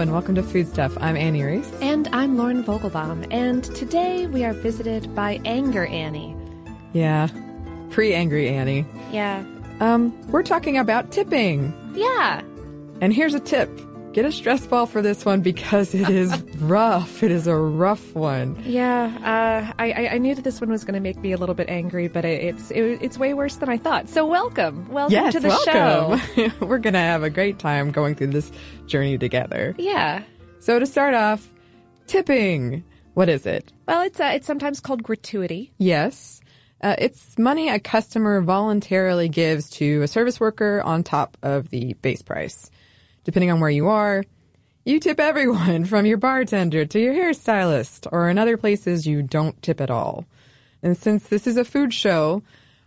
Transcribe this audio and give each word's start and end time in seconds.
Hello 0.00 0.08
and 0.08 0.12
welcome 0.14 0.34
to 0.36 0.42
Food 0.42 0.66
Stuff. 0.66 0.96
I'm 0.98 1.14
Annie 1.14 1.42
Reese. 1.42 1.70
And 1.82 2.08
I'm 2.10 2.38
Lauren 2.38 2.64
Vogelbaum. 2.64 3.26
And 3.30 3.62
today 3.62 4.26
we 4.26 4.44
are 4.44 4.54
visited 4.54 5.14
by 5.14 5.42
Anger 5.44 5.84
Annie. 5.84 6.34
Yeah, 6.94 7.28
pre 7.90 8.14
angry 8.14 8.48
Annie. 8.48 8.86
Yeah. 9.12 9.44
Um, 9.80 10.18
we're 10.28 10.42
talking 10.42 10.78
about 10.78 11.12
tipping. 11.12 11.74
Yeah. 11.94 12.40
And 13.02 13.12
here's 13.12 13.34
a 13.34 13.40
tip. 13.40 13.68
Get 14.12 14.24
a 14.24 14.32
stress 14.32 14.66
ball 14.66 14.86
for 14.86 15.02
this 15.02 15.24
one 15.24 15.40
because 15.40 15.94
it 15.94 16.08
is 16.08 16.36
rough. 16.58 17.22
It 17.22 17.30
is 17.30 17.46
a 17.46 17.54
rough 17.54 18.12
one. 18.12 18.60
Yeah, 18.66 19.04
uh, 19.22 19.72
I, 19.78 20.08
I 20.08 20.18
knew 20.18 20.34
that 20.34 20.42
this 20.42 20.60
one 20.60 20.68
was 20.68 20.82
going 20.82 20.94
to 20.94 21.00
make 21.00 21.18
me 21.18 21.30
a 21.30 21.36
little 21.36 21.54
bit 21.54 21.68
angry, 21.68 22.08
but 22.08 22.24
it, 22.24 22.42
it's 22.42 22.72
it, 22.72 23.00
it's 23.02 23.18
way 23.18 23.34
worse 23.34 23.54
than 23.56 23.68
I 23.68 23.78
thought. 23.78 24.08
So 24.08 24.26
welcome, 24.26 24.88
welcome 24.88 25.12
yes, 25.12 25.34
to 25.34 25.40
the 25.40 25.48
welcome. 25.48 26.18
show. 26.34 26.50
We're 26.66 26.78
gonna 26.78 26.98
have 26.98 27.22
a 27.22 27.30
great 27.30 27.60
time 27.60 27.92
going 27.92 28.16
through 28.16 28.28
this 28.28 28.50
journey 28.86 29.16
together. 29.16 29.76
Yeah. 29.78 30.24
So 30.58 30.80
to 30.80 30.86
start 30.86 31.14
off, 31.14 31.48
tipping. 32.08 32.82
What 33.14 33.28
is 33.28 33.46
it? 33.46 33.72
Well, 33.86 34.02
it's 34.02 34.18
uh, 34.18 34.32
it's 34.34 34.46
sometimes 34.46 34.80
called 34.80 35.04
gratuity. 35.04 35.72
Yes. 35.78 36.40
Uh, 36.80 36.96
it's 36.98 37.38
money 37.38 37.68
a 37.68 37.78
customer 37.78 38.40
voluntarily 38.40 39.28
gives 39.28 39.70
to 39.70 40.02
a 40.02 40.08
service 40.08 40.40
worker 40.40 40.82
on 40.82 41.04
top 41.04 41.36
of 41.44 41.70
the 41.70 41.92
base 42.02 42.22
price. 42.22 42.72
Depending 43.30 43.52
on 43.52 43.60
where 43.60 43.70
you 43.70 43.86
are, 43.86 44.24
you 44.84 44.98
tip 44.98 45.20
everyone 45.20 45.84
from 45.92 46.04
your 46.04 46.16
bartender 46.16 46.84
to 46.84 46.98
your 46.98 47.14
hairstylist, 47.14 48.08
or 48.10 48.28
in 48.28 48.38
other 48.38 48.56
places 48.56 49.06
you 49.06 49.22
don't 49.22 49.62
tip 49.62 49.80
at 49.80 49.88
all. 49.88 50.24
And 50.82 50.96
since 50.96 51.28
this 51.28 51.46
is 51.46 51.56
a 51.56 51.64
food 51.64 51.94
show, 51.94 52.42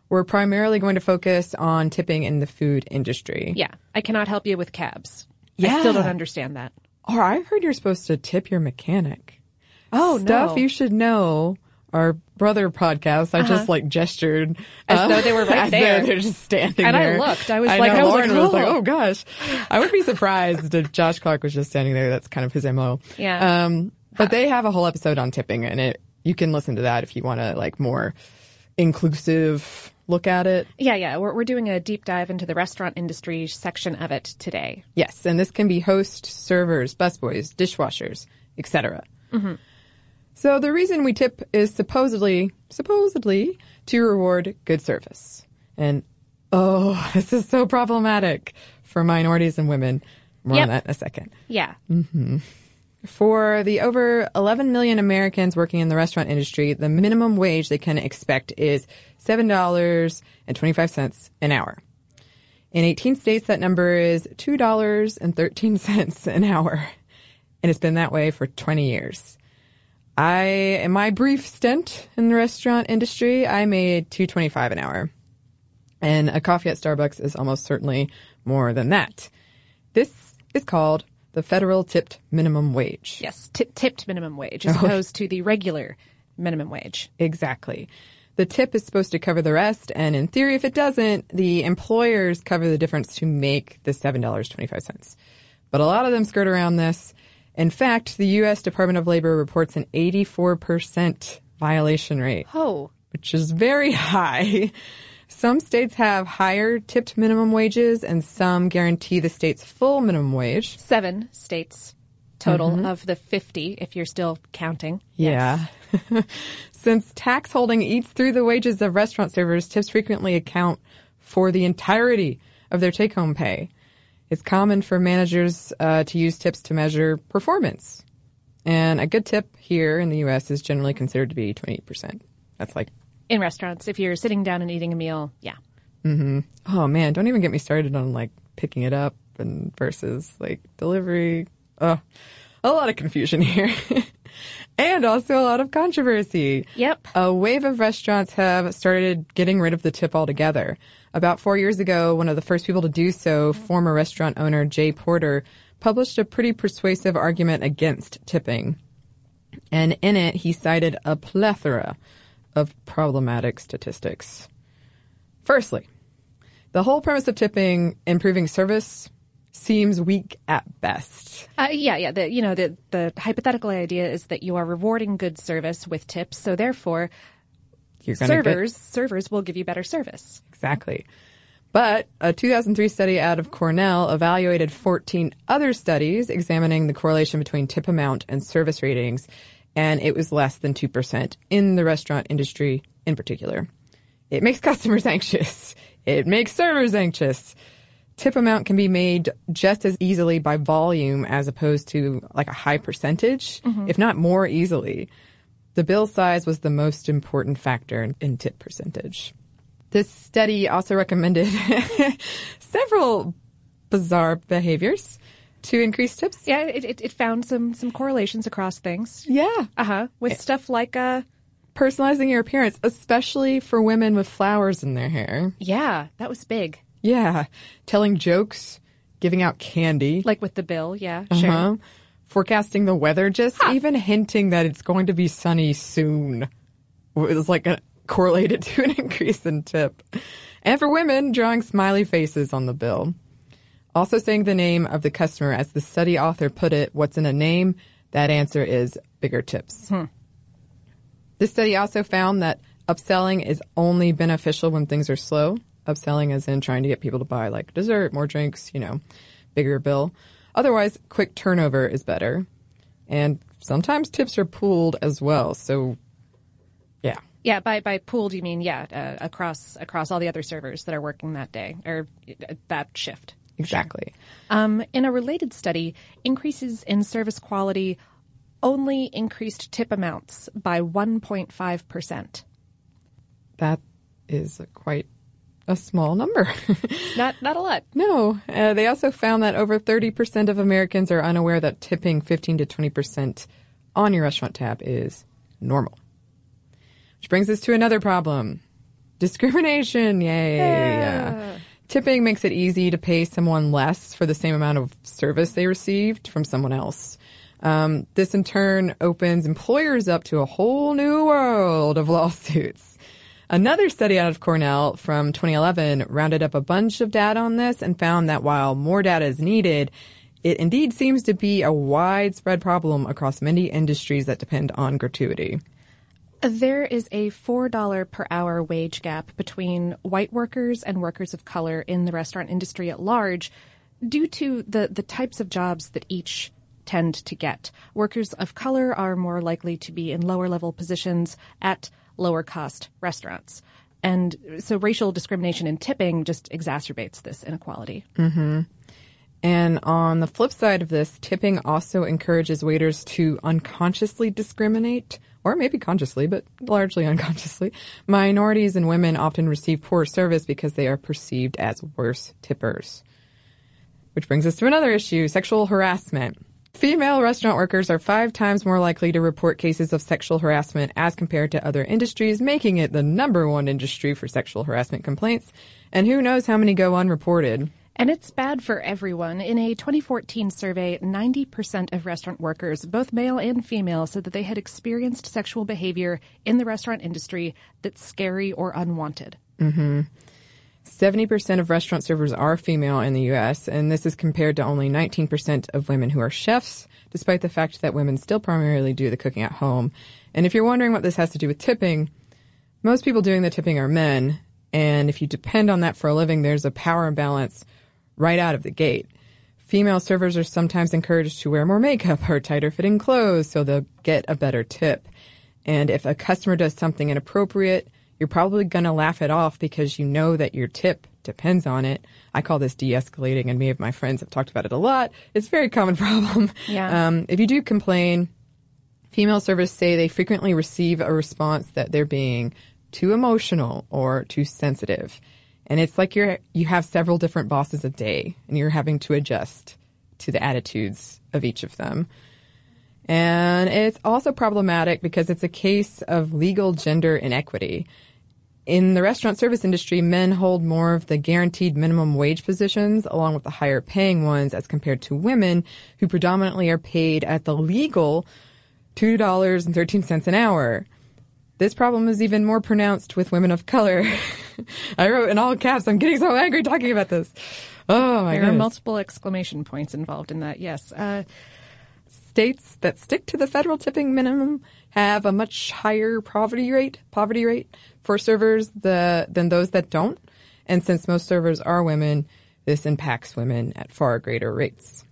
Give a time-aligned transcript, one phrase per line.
[0.10, 3.54] we're primarily going to focus on tipping in the food industry.
[3.56, 5.28] Yeah, I cannot help you with cabs.
[5.56, 5.78] Yeah.
[5.78, 6.74] I still don't understand that.
[7.08, 9.40] Oh, or I've heard you're supposed to tip your mechanic.
[9.94, 10.58] Oh, Stuff no.
[10.58, 11.56] you should know.
[11.94, 16.06] Our brother podcast, I just like gestured As uh, though they were right as there.
[16.06, 16.88] they're just standing there.
[16.88, 17.50] And I looked.
[17.52, 19.26] I was like- know, I was Lauren like, was like, "Oh." oh gosh.
[19.70, 22.10] I would be surprised if Josh Clark was just standing there.
[22.10, 23.00] That's kind of his mo.
[23.18, 23.66] Yeah.
[23.66, 26.84] Um, but they have a whole episode on tipping, and it you can listen to
[26.84, 28.14] that if you want to like more
[28.78, 30.68] inclusive look at it.
[30.78, 31.18] Yeah, yeah.
[31.18, 34.84] We're, we're doing a deep dive into the restaurant industry section of it today.
[34.96, 38.26] Yes, and this can be hosts, servers, busboys, dishwashers,
[38.58, 39.04] etc.
[39.32, 39.56] Mm-hmm.
[40.36, 43.58] So the reason we tip is supposedly, supposedly,
[43.88, 45.46] to reward good service.
[45.78, 46.04] And
[46.52, 50.04] oh, this is so problematic for minorities and women.
[50.44, 50.64] More Yep.
[50.64, 51.30] on that in a second.
[51.48, 51.74] Yeah.
[51.90, 52.38] Mm-hmm.
[53.06, 57.78] For the over 11 million Americans working in the restaurant industry, the minimum wage they
[57.78, 58.88] can expect is
[59.26, 61.78] $7.25 an hour.
[62.72, 66.84] In 18 states, that number is $2.13 an hour.
[67.62, 69.38] And it's been that way for 20 years.
[70.18, 70.44] I,
[70.84, 75.10] in my brief stint in the restaurant industry, I made 225 an hour.
[76.02, 78.10] And a coffee at Starbucks is almost certainly
[78.46, 79.30] more than that.
[79.94, 83.20] This is called the federal tipped minimum wage.
[83.22, 83.50] Yes.
[83.54, 84.86] Tip, tipped minimum wage as Oh.
[84.86, 85.98] opposed to the regular
[86.38, 87.10] minimum wage.
[87.18, 87.88] Exactly.
[88.36, 91.64] The tip is supposed to cover the rest, and in theory, if it doesn't, the
[91.64, 95.16] employers cover the difference to make the $7.25.
[95.72, 97.14] But a lot of them skirt around this.
[97.56, 98.62] In fact, the U.S.
[98.62, 102.90] Department of Labor reports an 84% violation rate, Oh.
[103.12, 104.72] which is very high.
[105.28, 110.78] Some states have higher tipped minimum wages, and some guarantee the state's full minimum wage.
[110.78, 111.96] Seven states
[112.40, 112.86] total mm-hmm.
[112.86, 115.02] of the 50, if you're still counting.
[115.16, 115.66] Yeah.
[116.72, 120.80] Since tax holding eats through the wages of restaurant servers, tips frequently account
[121.20, 122.40] for the entirety
[122.70, 123.70] of their take home pay.
[124.30, 128.04] It's common for managers uh, to use tips to measure performance.
[128.66, 130.50] And a good tip here in the U.S.
[130.50, 132.22] is generally considered to be 28%.
[132.58, 132.90] That's like,
[133.30, 135.56] In restaurants, if you're sitting down and eating a meal, yeah.
[136.06, 136.40] Mm-hmm.
[136.68, 140.60] oh man, don't even get me started on like picking it up and versus like
[140.78, 141.48] delivery.
[141.80, 142.00] Oh,
[142.64, 143.74] a lot of confusion here.
[144.78, 146.66] and also a lot of controversy.
[146.76, 147.08] Yep.
[147.16, 150.78] A wave of restaurants have started getting rid of the tip altogether.
[151.14, 154.66] About four years ago, one of the first people to do so, former restaurant owner
[154.66, 155.44] Jay Porter,
[155.80, 158.78] published a pretty persuasive argument against tipping.
[159.72, 161.96] And in it, he cited a plethora
[162.56, 164.48] of problematic statistics.
[165.44, 165.88] Firstly,
[166.72, 169.10] the whole premise of tipping, improving service,
[169.52, 171.48] seems weak at best.
[171.58, 172.12] Uh, yeah, yeah.
[172.12, 176.08] The, you know, the, the hypothetical idea is that you are rewarding good service with
[176.08, 177.12] tips, so therefore
[178.04, 180.42] You're gonna get- servers servers will give you better service.
[180.50, 181.06] Exactly.
[181.74, 187.66] But a 2003 study out of Cornell evaluated 14 other studies examining the correlation between
[187.66, 189.28] tip amount and service ratings,
[189.76, 193.68] and it was less than 2% in the restaurant industry in particular.
[194.30, 195.74] It makes customers anxious.
[196.06, 197.56] It makes servers anxious.
[198.18, 202.54] Tip amount can be made just as easily by volume as opposed to like a
[202.54, 203.90] high percentage, mm-hmm.
[203.90, 205.10] if not more easily.
[205.76, 209.34] The bill size was the most important factor in- tip percentage.
[209.90, 211.48] This study also recommended
[212.60, 213.34] several
[213.90, 215.20] bizarre behaviors
[215.64, 216.48] to increase tips.
[216.48, 219.26] Yeah, it, it, it found some some correlations across things.
[219.28, 219.66] Yeah.
[219.78, 220.08] Uh huh.
[220.20, 221.22] With stuff like uh,
[221.76, 225.54] Personalizing your appearance, especially for women with flowers in their hair.
[225.60, 226.80] yeah, that was big.
[227.02, 227.46] Yeah.
[227.88, 228.80] Telling jokes,
[229.20, 230.22] giving out candy.
[230.24, 231.42] Like with the bill, yeah, Uh-huh.
[231.42, 231.80] sure.
[232.34, 236.50] Forecasting the weather, just even hinting that it's going to be sunny soon
[237.14, 237.78] was like a,
[238.08, 240.02] correlated to an increase in tip.
[240.64, 243.14] And for women, drawing smiley faces on the bill.
[243.94, 247.28] Also saying the name of the customer, as the study author put it, what's in
[247.28, 247.76] a name?
[248.10, 249.90] That answer is bigger tips.
[249.90, 250.06] Hmm.
[251.38, 255.60] This study also found that upselling is only beneficial when things are slow.
[255.86, 259.02] Upselling as in trying to get people to buy like dessert, more drinks, you know,
[259.54, 260.12] bigger bill.
[260.56, 262.46] Otherwise, quick turnover is better.
[263.08, 265.54] And sometimes tips are pooled as well.
[265.54, 265.98] So,
[267.02, 267.18] yeah.
[267.44, 270.96] Yeah, by by pooled you mean yeah uh, across across all the other servers that
[270.96, 272.08] are working that day or
[272.50, 273.36] uh, that shift.
[273.58, 274.14] Exactly.
[274.50, 277.98] Um, in a related study, increases in service quality
[278.64, 282.46] only increased tip amounts by 1.5 percent.
[283.58, 283.80] That
[284.30, 285.08] is quite
[285.68, 286.52] a small number.
[287.18, 287.84] Not not a lot.
[287.94, 288.40] no.
[288.50, 292.66] Uh, they also found that over 30% of Americans are unaware that tipping 15 to
[292.66, 293.48] 20%
[293.96, 295.24] on your restaurant tab is
[295.62, 295.98] normal.
[297.20, 298.60] Which brings us to another problem
[299.20, 300.20] discrimination.
[300.20, 300.58] Yay.
[300.58, 301.58] Yeah.
[301.88, 305.68] Tipping makes it easy to pay someone less for the same amount of service they
[305.68, 307.18] received from someone else.
[307.62, 312.93] Um, this in turn opens employers up to a whole new world of lawsuits.
[313.54, 317.84] Another study out of Cornell from 2011 rounded up a bunch of data on this
[317.84, 319.92] and found that while more data is needed,
[320.44, 325.60] it indeed seems to be a widespread problem across many industries that depend on gratuity.
[326.42, 331.82] There is a $4 per hour wage gap between white workers and workers of color
[331.82, 333.52] in the restaurant industry at large
[334.10, 336.52] due to the, the types of jobs that each
[336.88, 337.70] tend to get.
[337.94, 342.90] Workers of color are more likely to be in lower level positions at lower cost
[343.02, 343.62] restaurants.
[344.04, 348.04] And so racial discrimination in tipping just exacerbates this inequality.
[348.16, 348.62] Mm-hmm.
[349.44, 355.58] And on the flip side of this, tipping also encourages waiters to unconsciously discriminate, or
[355.58, 357.74] maybe consciously, but largely unconsciously.
[358.08, 363.04] Minorities and women often receive poor service because they are perceived as worse tippers.
[364.14, 366.38] Which brings us to another issue sexual harassment.
[366.76, 371.16] Female restaurant workers are five times more likely to report cases of sexual harassment as
[371.16, 375.54] compared to other industries, making it the number one industry for sexual harassment complaints.
[375.92, 377.72] And who knows how many go unreported.
[377.96, 379.40] And it's bad for everyone.
[379.40, 384.44] In a 2014 survey, 90% of restaurant workers, both male and female, said that they
[384.44, 387.54] had experienced sexual behavior in the restaurant industry
[387.84, 389.38] that's scary or unwanted.
[389.60, 390.02] Mm-hmm.
[390.86, 394.90] 70% of restaurant servers are female in the US, and this is compared to only
[394.90, 399.18] 19% of women who are chefs, despite the fact that women still primarily do the
[399.18, 399.92] cooking at home.
[400.34, 402.10] And if you're wondering what this has to do with tipping,
[402.84, 404.40] most people doing the tipping are men,
[404.74, 407.64] And if you depend on that for a living, there's a power imbalance
[408.18, 409.08] right out of the gate.
[409.58, 413.86] Female servers are sometimes encouraged to wear more makeup or tighter fitting clothes so they'll
[414.02, 415.08] get a better tip.
[415.66, 417.88] And if a customer does something inappropriate,
[418.24, 421.84] you're probably going to laugh it off because you know that your tip depends on
[421.84, 422.06] it.
[422.34, 425.12] I call this de-escalating and many of my friends have talked about it a lot.
[425.34, 426.50] It's a very common problem.
[426.66, 427.08] Yeah.
[427.08, 428.30] Um, if you do complain,
[429.12, 432.54] female servers say they frequently receive a response that they're being
[432.94, 435.20] too emotional or too sensitive.
[435.68, 439.16] And it's like you're, you have several different bosses a day and you're having to
[439.16, 439.76] adjust
[440.20, 442.08] to the attitudes of each of them.
[443.06, 447.88] And it's also problematic because it's a case of legal gender inequity.
[448.66, 453.34] In the restaurant service industry, men hold more of the guaranteed minimum wage positions along
[453.34, 455.66] with the higher paying ones as compared to women
[455.98, 458.26] who predominantly are paid at the legal
[458.96, 460.86] $2.13 an hour.
[461.58, 464.06] This problem is even more pronounced with women of color.
[464.98, 467.32] I wrote in all caps, I'm getting so angry talking about this.
[467.90, 468.56] Oh my There goodness.
[468.56, 470.62] are multiple exclamation points involved in that.
[470.62, 470.92] Yes.
[470.94, 471.24] Uh,
[472.08, 477.46] states that stick to the federal tipping minimum have a much higher poverty rate, poverty
[477.46, 480.20] rate for servers the, than those that don't.
[480.66, 482.28] And since most servers are women,
[482.66, 485.04] this impacts women at far greater rates.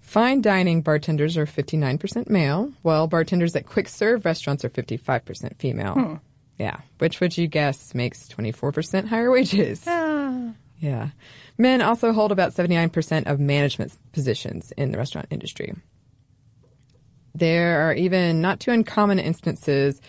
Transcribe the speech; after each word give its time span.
Fine 0.00 0.42
dining 0.42 0.82
bartenders 0.82 1.36
are 1.36 1.46
59% 1.46 2.28
male, 2.28 2.72
while 2.82 3.06
bartenders 3.06 3.56
at 3.56 3.66
quick 3.66 3.88
serve 3.88 4.24
restaurants 4.24 4.64
are 4.64 4.70
55% 4.70 5.56
female. 5.58 5.94
Hmm. 5.94 6.14
Yeah. 6.58 6.76
Which 6.98 7.20
would 7.20 7.36
you 7.36 7.48
guess 7.48 7.94
makes 7.94 8.28
24% 8.28 9.06
higher 9.06 9.30
wages? 9.30 9.82
Ah. 9.86 10.52
Yeah. 10.78 11.08
Men 11.56 11.82
also 11.82 12.12
hold 12.12 12.30
about 12.30 12.52
79% 12.52 13.26
of 13.26 13.40
management 13.40 13.96
positions 14.12 14.72
in 14.76 14.92
the 14.92 14.98
restaurant 14.98 15.28
industry. 15.30 15.72
There 17.34 17.88
are 17.88 17.94
even 17.94 18.40
not 18.40 18.60
too 18.60 18.70
uncommon 18.70 19.18
instances 19.18 20.00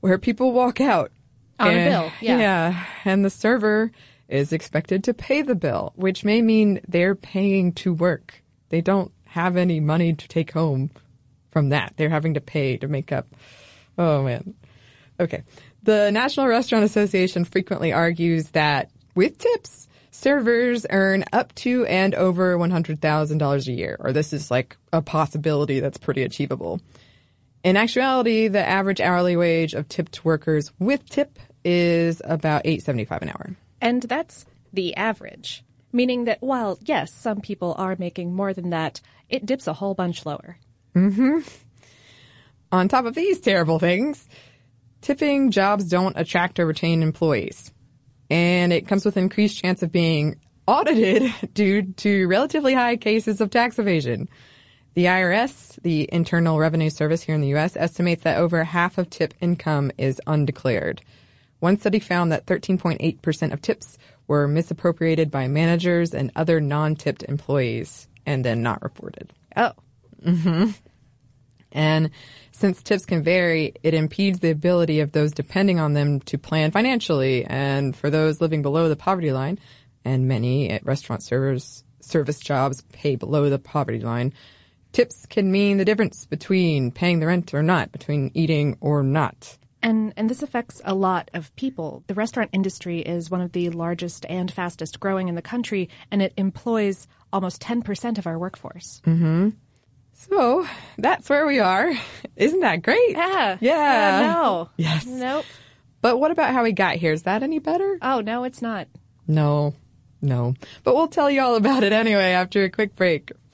where 0.00 0.18
people 0.18 0.52
walk 0.52 0.80
out 0.80 1.12
On 1.60 1.68
a 1.68 1.88
bill, 1.88 2.12
yeah. 2.20 2.38
Yeah. 2.38 2.84
And 3.04 3.24
the 3.24 3.30
server 3.30 3.92
is 4.28 4.52
expected 4.52 5.04
to 5.04 5.14
pay 5.14 5.42
the 5.42 5.54
bill, 5.54 5.92
which 5.96 6.24
may 6.24 6.40
mean 6.40 6.80
they're 6.88 7.14
paying 7.14 7.72
to 7.74 7.92
work. 7.92 8.42
They 8.70 8.80
don't 8.80 9.12
have 9.26 9.56
any 9.56 9.80
money 9.80 10.14
to 10.14 10.28
take 10.28 10.52
home 10.52 10.90
from 11.50 11.70
that. 11.70 11.94
They're 11.96 12.08
having 12.08 12.34
to 12.34 12.40
pay 12.40 12.76
to 12.78 12.88
make 12.88 13.12
up. 13.12 13.26
Oh 13.98 14.22
man. 14.22 14.54
Okay. 15.18 15.42
The 15.82 16.10
National 16.10 16.46
Restaurant 16.46 16.84
Association 16.84 17.44
frequently 17.44 17.92
argues 17.92 18.50
that 18.50 18.90
with 19.14 19.38
tips, 19.38 19.88
servers 20.10 20.86
earn 20.90 21.24
up 21.32 21.54
to 21.56 21.84
and 21.86 22.14
over 22.14 22.56
$100,000 22.56 23.66
a 23.66 23.72
year, 23.72 23.96
or 24.00 24.12
this 24.12 24.32
is 24.32 24.50
like 24.50 24.76
a 24.92 25.02
possibility 25.02 25.80
that's 25.80 25.98
pretty 25.98 26.22
achievable. 26.22 26.80
In 27.62 27.76
actuality, 27.76 28.48
the 28.48 28.66
average 28.66 29.00
hourly 29.00 29.36
wage 29.36 29.74
of 29.74 29.88
tipped 29.88 30.24
workers 30.24 30.72
with 30.78 31.08
tip 31.08 31.38
is 31.64 32.22
about 32.24 32.64
8.75 32.64 33.22
an 33.22 33.28
hour. 33.28 33.56
and 33.82 34.02
that's 34.02 34.46
the 34.72 34.94
average, 34.96 35.64
meaning 35.92 36.24
that 36.24 36.38
while, 36.40 36.78
yes, 36.82 37.12
some 37.12 37.40
people 37.40 37.74
are 37.76 37.96
making 37.98 38.34
more 38.34 38.54
than 38.54 38.70
that, 38.70 39.00
it 39.28 39.44
dips 39.44 39.66
a 39.66 39.72
whole 39.72 39.94
bunch 39.94 40.24
lower. 40.24 40.56
Mm-hmm. 40.94 41.40
On 42.72 42.88
top 42.88 43.04
of 43.04 43.14
these 43.14 43.40
terrible 43.40 43.78
things, 43.78 44.28
tipping 45.00 45.50
jobs 45.50 45.84
don't 45.84 46.16
attract 46.16 46.60
or 46.60 46.66
retain 46.66 47.02
employees. 47.02 47.72
And 48.30 48.72
it 48.72 48.86
comes 48.86 49.04
with 49.04 49.16
increased 49.16 49.60
chance 49.60 49.82
of 49.82 49.90
being 49.90 50.40
audited 50.66 51.32
due 51.54 51.82
to 51.94 52.26
relatively 52.28 52.74
high 52.74 52.96
cases 52.96 53.40
of 53.40 53.50
tax 53.50 53.78
evasion. 53.78 54.28
The 54.94 55.04
IRS, 55.04 55.80
the 55.82 56.08
Internal 56.12 56.58
Revenue 56.58 56.90
Service 56.90 57.22
here 57.22 57.34
in 57.34 57.40
the 57.40 57.48
U.S., 57.48 57.76
estimates 57.76 58.24
that 58.24 58.38
over 58.38 58.64
half 58.64 58.98
of 58.98 59.08
tip 59.08 59.34
income 59.40 59.92
is 59.96 60.20
undeclared. 60.26 61.00
One 61.60 61.78
study 61.78 62.00
found 62.00 62.32
that 62.32 62.46
13.8% 62.46 63.52
of 63.52 63.62
tips 63.62 63.98
were 64.26 64.48
misappropriated 64.48 65.30
by 65.30 65.46
managers 65.46 66.14
and 66.14 66.32
other 66.34 66.60
non-tipped 66.60 67.22
employees 67.24 68.08
and 68.26 68.44
then 68.44 68.62
not 68.62 68.82
reported. 68.82 69.32
Oh, 69.56 69.72
mm-hmm. 70.24 70.70
And 71.72 72.10
since 72.52 72.82
tips 72.82 73.06
can 73.06 73.22
vary, 73.22 73.74
it 73.82 73.94
impedes 73.94 74.40
the 74.40 74.50
ability 74.50 75.00
of 75.00 75.12
those 75.12 75.32
depending 75.32 75.78
on 75.78 75.92
them 75.92 76.20
to 76.20 76.38
plan 76.38 76.72
financially. 76.72 77.44
And 77.44 77.94
for 77.94 78.10
those 78.10 78.40
living 78.40 78.62
below 78.62 78.88
the 78.88 78.96
poverty 78.96 79.32
line, 79.32 79.58
and 80.04 80.26
many 80.26 80.70
at 80.70 80.84
restaurant 80.84 81.22
servers 81.22 81.84
service 82.00 82.40
jobs 82.40 82.82
pay 82.92 83.16
below 83.16 83.50
the 83.50 83.58
poverty 83.58 84.00
line, 84.00 84.32
tips 84.92 85.26
can 85.26 85.50
mean 85.50 85.78
the 85.78 85.84
difference 85.84 86.26
between 86.26 86.90
paying 86.90 87.20
the 87.20 87.26
rent 87.26 87.54
or 87.54 87.62
not, 87.62 87.92
between 87.92 88.30
eating 88.34 88.76
or 88.80 89.02
not. 89.02 89.56
And 89.82 90.12
and 90.16 90.28
this 90.28 90.42
affects 90.42 90.82
a 90.84 90.94
lot 90.94 91.30
of 91.32 91.54
people. 91.56 92.04
The 92.06 92.14
restaurant 92.14 92.50
industry 92.52 93.00
is 93.00 93.30
one 93.30 93.40
of 93.40 93.52
the 93.52 93.70
largest 93.70 94.26
and 94.28 94.50
fastest 94.50 95.00
growing 95.00 95.28
in 95.28 95.34
the 95.34 95.42
country, 95.42 95.88
and 96.10 96.20
it 96.20 96.34
employs 96.36 97.08
almost 97.32 97.62
10% 97.62 98.18
of 98.18 98.26
our 98.26 98.38
workforce. 98.38 99.00
Hmm. 99.04 99.50
So 100.12 100.66
that's 100.98 101.30
where 101.30 101.46
we 101.46 101.60
are. 101.60 101.92
Isn't 102.36 102.60
that 102.60 102.82
great? 102.82 103.12
Yeah. 103.12 103.56
Yeah. 103.60 104.20
no. 104.34 104.68
Yes. 104.76 105.06
Nope. 105.06 105.46
But 106.02 106.18
what 106.18 106.30
about 106.30 106.52
how 106.52 106.62
we 106.62 106.72
got 106.72 106.96
here? 106.96 107.12
Is 107.12 107.22
that 107.22 107.42
any 107.42 107.58
better? 107.58 107.98
Oh, 108.02 108.20
no, 108.20 108.44
it's 108.44 108.60
not. 108.60 108.88
No, 109.26 109.74
no. 110.20 110.54
But 110.82 110.94
we'll 110.94 111.08
tell 111.08 111.30
you 111.30 111.40
all 111.40 111.56
about 111.56 111.82
it 111.84 111.92
anyway 111.92 112.32
after 112.32 112.64
a 112.64 112.70
quick 112.70 112.96
break 112.96 113.32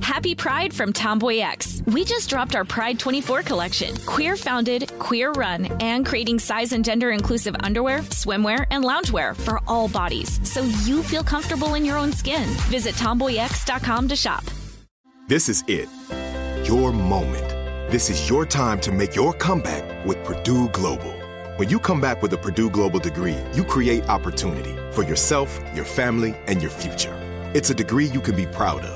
Happy 0.00 0.34
Pride 0.34 0.72
from 0.72 0.92
Tomboy 0.92 1.40
X. 1.40 1.82
We 1.86 2.04
just 2.04 2.30
dropped 2.30 2.54
our 2.54 2.64
Pride 2.64 2.98
24 2.98 3.42
collection. 3.42 3.94
Queer 4.06 4.36
founded, 4.36 4.90
queer 4.98 5.32
run, 5.32 5.66
and 5.80 6.06
creating 6.06 6.38
size 6.38 6.72
and 6.72 6.84
gender 6.84 7.10
inclusive 7.10 7.54
underwear, 7.60 7.98
swimwear, 7.98 8.66
and 8.70 8.84
loungewear 8.84 9.36
for 9.36 9.60
all 9.66 9.88
bodies 9.88 10.40
so 10.50 10.62
you 10.84 11.02
feel 11.02 11.22
comfortable 11.22 11.74
in 11.74 11.84
your 11.84 11.98
own 11.98 12.12
skin. 12.12 12.48
Visit 12.70 12.94
tomboyx.com 12.94 14.08
to 14.08 14.16
shop. 14.16 14.44
This 15.28 15.48
is 15.48 15.64
it. 15.66 15.88
Your 16.66 16.92
moment. 16.92 17.48
This 17.90 18.08
is 18.08 18.30
your 18.30 18.46
time 18.46 18.80
to 18.80 18.92
make 18.92 19.14
your 19.14 19.32
comeback 19.32 20.06
with 20.06 20.22
Purdue 20.24 20.68
Global. 20.70 21.12
When 21.56 21.68
you 21.68 21.78
come 21.78 22.00
back 22.00 22.22
with 22.22 22.32
a 22.32 22.38
Purdue 22.38 22.70
Global 22.70 23.00
degree, 23.00 23.36
you 23.54 23.64
create 23.64 24.08
opportunity 24.08 24.74
for 24.92 25.02
yourself, 25.02 25.60
your 25.74 25.84
family, 25.84 26.34
and 26.46 26.62
your 26.62 26.70
future. 26.70 27.14
It's 27.54 27.70
a 27.70 27.74
degree 27.74 28.06
you 28.06 28.20
can 28.20 28.36
be 28.36 28.46
proud 28.46 28.82
of, 28.84 28.95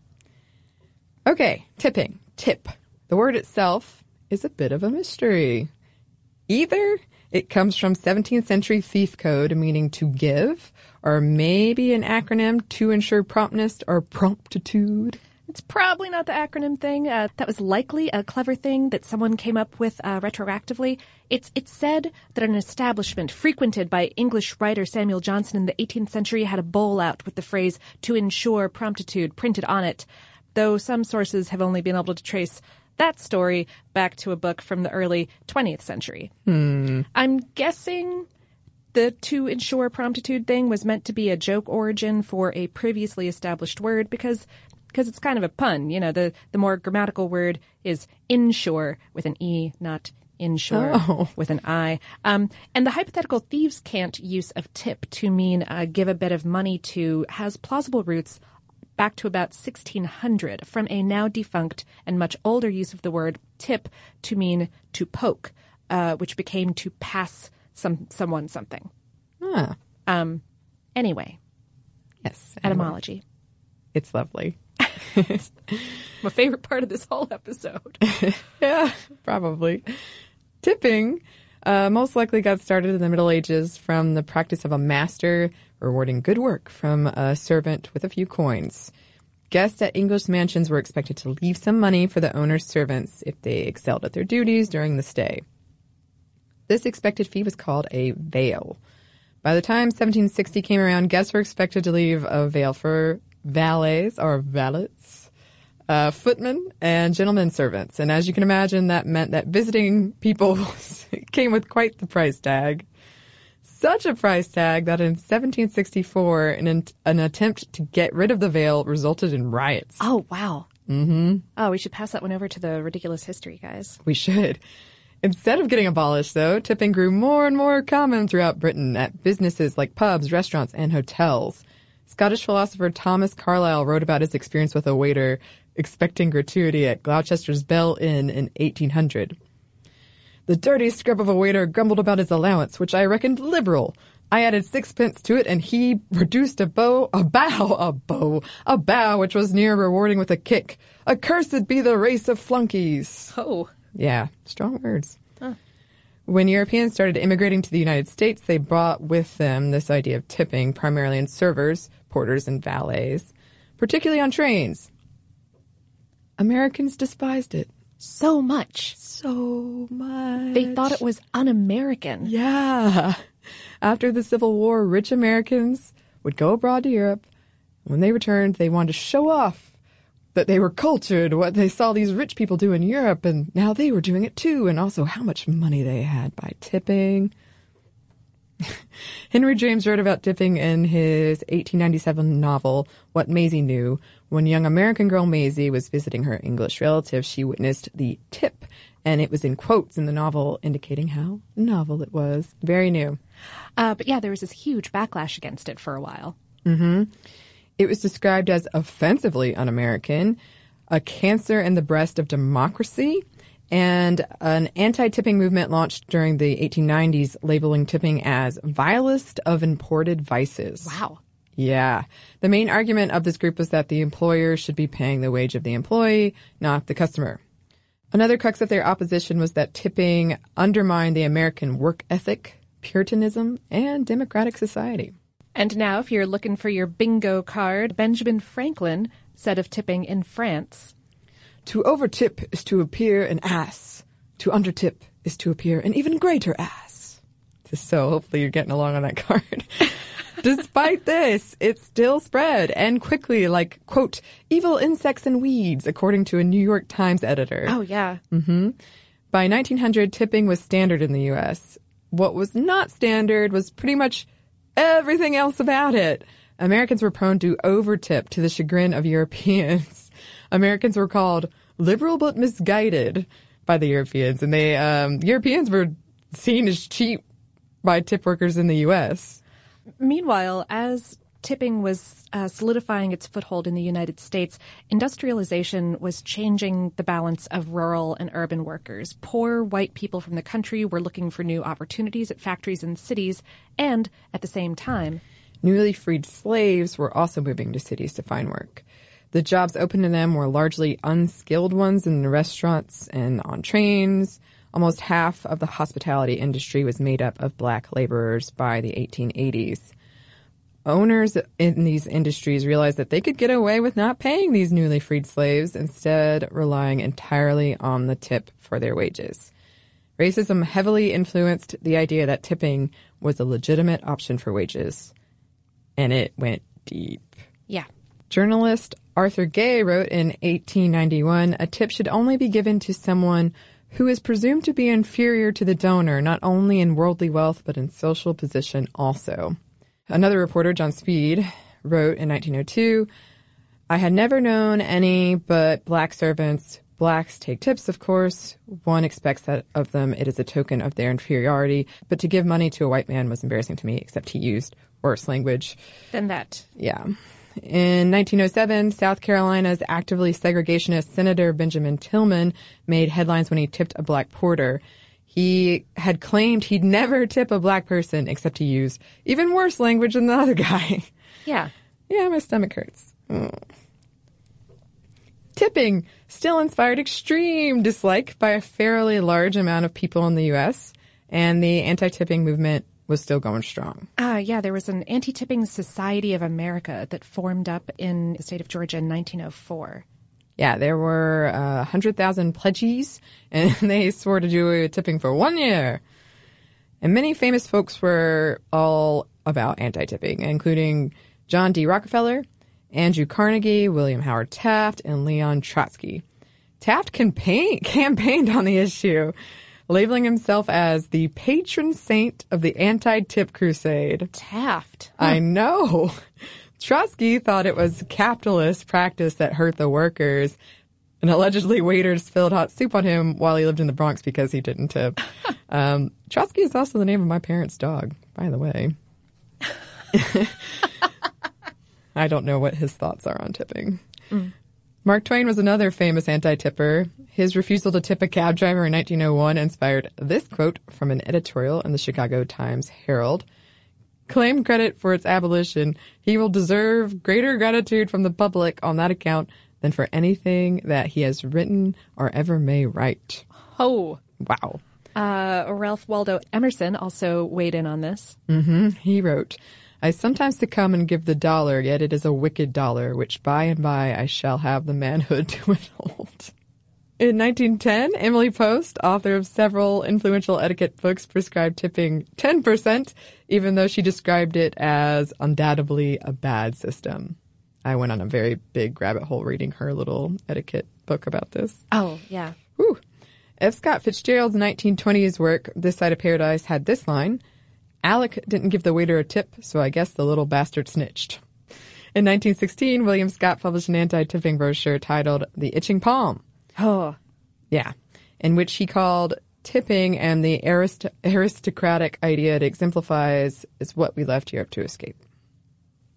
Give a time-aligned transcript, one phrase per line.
[1.25, 2.19] Okay, tipping.
[2.35, 2.67] Tip.
[3.07, 5.69] The word itself is a bit of a mystery.
[6.47, 6.97] Either
[7.31, 10.71] it comes from 17th century thief code meaning to give,
[11.03, 15.19] or maybe an acronym to ensure promptness or promptitude.
[15.47, 17.07] It's probably not the acronym thing.
[17.07, 20.97] Uh, that was likely a clever thing that someone came up with uh, retroactively.
[21.29, 26.09] It's it's said that an establishment frequented by English writer Samuel Johnson in the 18th
[26.09, 30.05] century had a bowl out with the phrase "to ensure promptitude" printed on it.
[30.53, 32.61] Though some sources have only been able to trace
[32.97, 36.31] that story back to a book from the early 20th century.
[36.45, 37.01] Hmm.
[37.15, 38.27] I'm guessing
[38.93, 43.27] the to ensure promptitude thing was meant to be a joke origin for a previously
[43.27, 44.45] established word because
[44.87, 45.89] because it's kind of a pun.
[45.89, 51.29] You know, the, the more grammatical word is insure with an E, not insure Oh.
[51.37, 51.99] with an I.
[52.25, 56.33] Um, and the hypothetical thieves' cant use of tip to mean uh, give a bit
[56.33, 58.41] of money to has plausible roots
[59.01, 63.39] back to about 1600 from a now defunct and much older use of the word
[63.57, 63.89] tip
[64.21, 65.51] to mean to poke,
[65.89, 68.91] uh, which became to pass some someone something.
[69.41, 70.43] Ah, Um,
[70.95, 71.39] anyway,
[72.23, 72.53] yes.
[72.63, 73.23] etymology.
[73.95, 74.59] It's lovely.
[75.15, 77.97] My favorite part of this whole episode.
[78.61, 78.91] Yeah,
[79.23, 79.83] probably.
[80.61, 81.23] Tipping
[81.65, 85.49] uh, most likely got started in the Middle Ages from the practice of a master
[85.81, 88.91] rewarding good work from a servant with a few coins.
[89.49, 93.41] Guests at English mansions were expected to leave some money for the owner's servants if
[93.41, 95.41] they excelled at their duties during the stay.
[96.67, 98.77] This expected fee was called a veil.
[99.43, 104.19] By the time 1760 came around, guests were expected to leave a veil for valets
[104.19, 105.29] or valets,
[105.89, 107.99] uh, footmen, and gentlemen servants.
[107.99, 110.57] And as you can imagine, that meant that visiting people
[111.31, 112.85] came with quite the price tag.
[113.81, 118.47] Such a price tag that in 1764, an, an attempt to get rid of the
[118.47, 119.97] veil resulted in riots.
[119.99, 120.67] Oh, wow.
[120.87, 121.37] Mm-hmm.
[121.57, 123.97] Oh, we should pass that one over to the ridiculous history guys.
[124.05, 124.59] We should.
[125.23, 129.79] Instead of getting abolished, though, tipping grew more and more common throughout Britain at businesses
[129.79, 131.63] like pubs, restaurants, and hotels.
[132.05, 135.39] Scottish philosopher Thomas Carlyle wrote about his experience with a waiter
[135.75, 139.37] expecting gratuity at Gloucester's Bell Inn in 1800.
[140.45, 143.95] The dirty scrub of a waiter grumbled about his allowance, which I reckoned liberal.
[144.31, 148.77] I added sixpence to it, and he produced a bow, a bow, a bow, a
[148.77, 150.77] bow, which was near rewarding with a kick.
[151.05, 153.33] Accursed be the race of flunkies.
[153.37, 153.69] Oh.
[153.93, 155.17] Yeah, strong words.
[156.25, 160.27] When Europeans started immigrating to the United States, they brought with them this idea of
[160.27, 163.33] tipping, primarily in servers, porters, and valets,
[163.77, 164.91] particularly on trains.
[166.37, 167.69] Americans despised it.
[168.03, 168.97] So much.
[168.97, 170.55] So much.
[170.55, 172.25] They thought it was un American.
[172.25, 173.13] Yeah.
[173.79, 177.27] After the Civil War, rich Americans would go abroad to Europe.
[177.83, 179.71] When they returned, they wanted to show off
[180.33, 183.71] that they were cultured, what they saw these rich people do in Europe, and now
[183.71, 187.31] they were doing it too, and also how much money they had by tipping.
[189.29, 193.99] Henry James wrote about tipping in his 1897 novel, What Maisie Knew.
[194.29, 198.65] When young American girl Maisie was visiting her English relative, she witnessed the tip,
[199.03, 202.55] and it was in quotes in the novel, indicating how novel it was.
[202.63, 203.17] Very new.
[203.77, 206.35] Uh, but yeah, there was this huge backlash against it for a while.
[206.63, 207.03] hmm
[207.77, 210.37] It was described as offensively un American,
[210.87, 213.23] a cancer in the breast of democracy,
[213.71, 220.21] And an anti tipping movement launched during the 1890s, labeling tipping as vilest of imported
[220.21, 220.85] vices.
[220.85, 221.19] Wow.
[221.55, 222.03] Yeah.
[222.41, 225.55] The main argument of this group was that the employer should be paying the wage
[225.55, 227.39] of the employee, not the customer.
[228.13, 234.05] Another crux of their opposition was that tipping undermined the American work ethic, Puritanism, and
[234.05, 235.13] democratic society.
[235.55, 240.23] And now, if you're looking for your bingo card, Benjamin Franklin said of tipping in
[240.23, 240.93] France
[241.65, 244.03] To overtip is to appear an ass.
[244.39, 247.21] To undertip is to appear an even greater ass.
[247.73, 249.65] So hopefully you're getting along on that card.
[250.41, 256.39] Despite this, it still spread and quickly like, quote, evil insects and weeds, according to
[256.39, 257.65] a New York Times editor.
[257.69, 258.17] Oh, yeah.
[258.31, 258.71] Mm-hmm.
[259.29, 261.77] By 1900, tipping was standard in the U.S.
[262.09, 264.27] What was not standard was pretty much
[264.75, 266.23] everything else about it.
[266.59, 270.00] Americans were prone to overtip to the chagrin of Europeans.
[270.51, 273.25] Americans were called liberal but misguided
[273.65, 275.87] by the Europeans, and they um, Europeans were
[276.33, 277.23] seen as cheap
[277.83, 279.41] by tip workers in the U.S.
[279.99, 284.59] Meanwhile, as tipping was uh, solidifying its foothold in the United States,
[284.89, 289.15] industrialization was changing the balance of rural and urban workers.
[289.21, 293.41] Poor white people from the country were looking for new opportunities at factories and cities,
[293.77, 295.21] and at the same time,
[295.63, 298.83] newly freed slaves were also moving to cities to find work.
[299.31, 304.39] The jobs open to them were largely unskilled ones in the restaurants and on trains.
[304.73, 309.91] Almost half of the hospitality industry was made up of black laborers by the 1880s.
[310.85, 314.99] Owners in these industries realized that they could get away with not paying these newly
[314.99, 319.51] freed slaves, instead relying entirely on the tip for their wages.
[320.19, 325.13] Racism heavily influenced the idea that tipping was a legitimate option for wages.
[325.97, 327.35] And it went deep.
[327.67, 327.85] Yeah.
[328.29, 333.53] Journalist Arthur Gay wrote in 1891 a tip should only be given to someone
[333.91, 337.77] who is presumed to be inferior to the donor, not only in worldly wealth, but
[337.77, 339.55] in social position also.
[340.07, 341.45] Another reporter, John Speed,
[341.83, 343.07] wrote in 1902,
[343.89, 346.79] I had never known any but black servants.
[346.97, 348.55] Blacks take tips, of course.
[348.85, 352.45] One expects that of them it is a token of their inferiority, but to give
[352.45, 355.77] money to a white man was embarrassing to me, except he used worse language.
[356.11, 356.63] Than that.
[356.75, 357.05] Yeah.
[357.57, 362.53] In 1907, South Carolina's actively segregationist Senator Benjamin Tillman
[362.87, 364.81] made headlines when he tipped a black porter.
[365.25, 370.13] He had claimed he'd never tip a black person except he used even worse language
[370.13, 371.03] than the other guy.
[371.43, 371.69] Yeah.
[372.07, 373.13] Yeah, my stomach hurts.
[373.27, 373.57] Mm.
[375.55, 380.93] Tipping still inspired extreme dislike by a fairly large amount of people in the U.S.,
[381.31, 384.07] and the anti tipping movement was still going strong.
[384.17, 388.41] Ah, uh, yeah, there was an anti-tipping society of America that formed up in the
[388.41, 390.05] state of Georgia in 1904.
[390.57, 393.19] Yeah, there were uh, 100,000 pledgees,
[393.51, 396.01] and they swore to do tipping for one year.
[397.01, 401.13] And many famous folks were all about anti-tipping, including
[401.47, 401.85] John D.
[401.85, 402.43] Rockefeller,
[402.91, 406.23] Andrew Carnegie, William Howard Taft, and Leon Trotsky.
[406.79, 409.33] Taft campaign- campaigned on the issue
[409.91, 414.29] labeling himself as the patron saint of the anti-tip crusade.
[414.31, 415.11] Taft.
[415.19, 415.25] Huh.
[415.25, 416.11] I know.
[416.79, 420.57] Trotsky thought it was capitalist practice that hurt the workers.
[421.21, 424.51] And allegedly waiters spilled hot soup on him while he lived in the Bronx because
[424.51, 425.19] he didn't tip.
[425.69, 428.95] um, Trotsky is also the name of my parents' dog, by the way.
[432.15, 433.99] I don't know what his thoughts are on tipping.
[434.31, 434.53] Mm.
[435.03, 437.07] Mark Twain was another famous anti-tipper.
[437.27, 441.81] His refusal to tip a cab driver in 1901 inspired this quote from an editorial
[441.81, 443.43] in the Chicago Times Herald.
[444.27, 445.97] Claim credit for its abolition.
[446.21, 449.49] He will deserve greater gratitude from the public on that account
[449.81, 453.43] than for anything that he has written or ever may write.
[453.79, 454.19] Oh.
[454.39, 454.81] Wow.
[455.15, 458.37] Uh, Ralph Waldo Emerson also weighed in on this.
[458.47, 458.89] Mm-hmm.
[458.89, 459.57] He wrote,
[460.01, 463.65] I sometimes succumb and give the dollar, yet it is a wicked dollar, which by
[463.65, 466.51] and by I shall have the manhood to withhold.
[467.19, 473.13] In 1910, Emily Post, author of several influential etiquette books, prescribed tipping 10%,
[473.47, 477.35] even though she described it as undoubtedly a bad system.
[477.85, 481.85] I went on a very big rabbit hole reading her little etiquette book about this.
[481.91, 482.53] Oh, yeah.
[482.77, 482.97] Whew.
[483.59, 483.75] F.
[483.75, 487.39] Scott Fitzgerald's 1920s work, This Side of Paradise, had this line
[488.03, 491.39] Alec didn't give the waiter a tip, so I guess the little bastard snitched.
[492.13, 496.43] In 1916, William Scott published an anti-tipping brochure titled The Itching Palm.
[496.77, 497.15] Oh.
[497.69, 497.93] Yeah.
[498.39, 504.25] In which he called tipping and the arist- aristocratic idea it exemplifies is what we
[504.25, 505.15] left Europe to escape.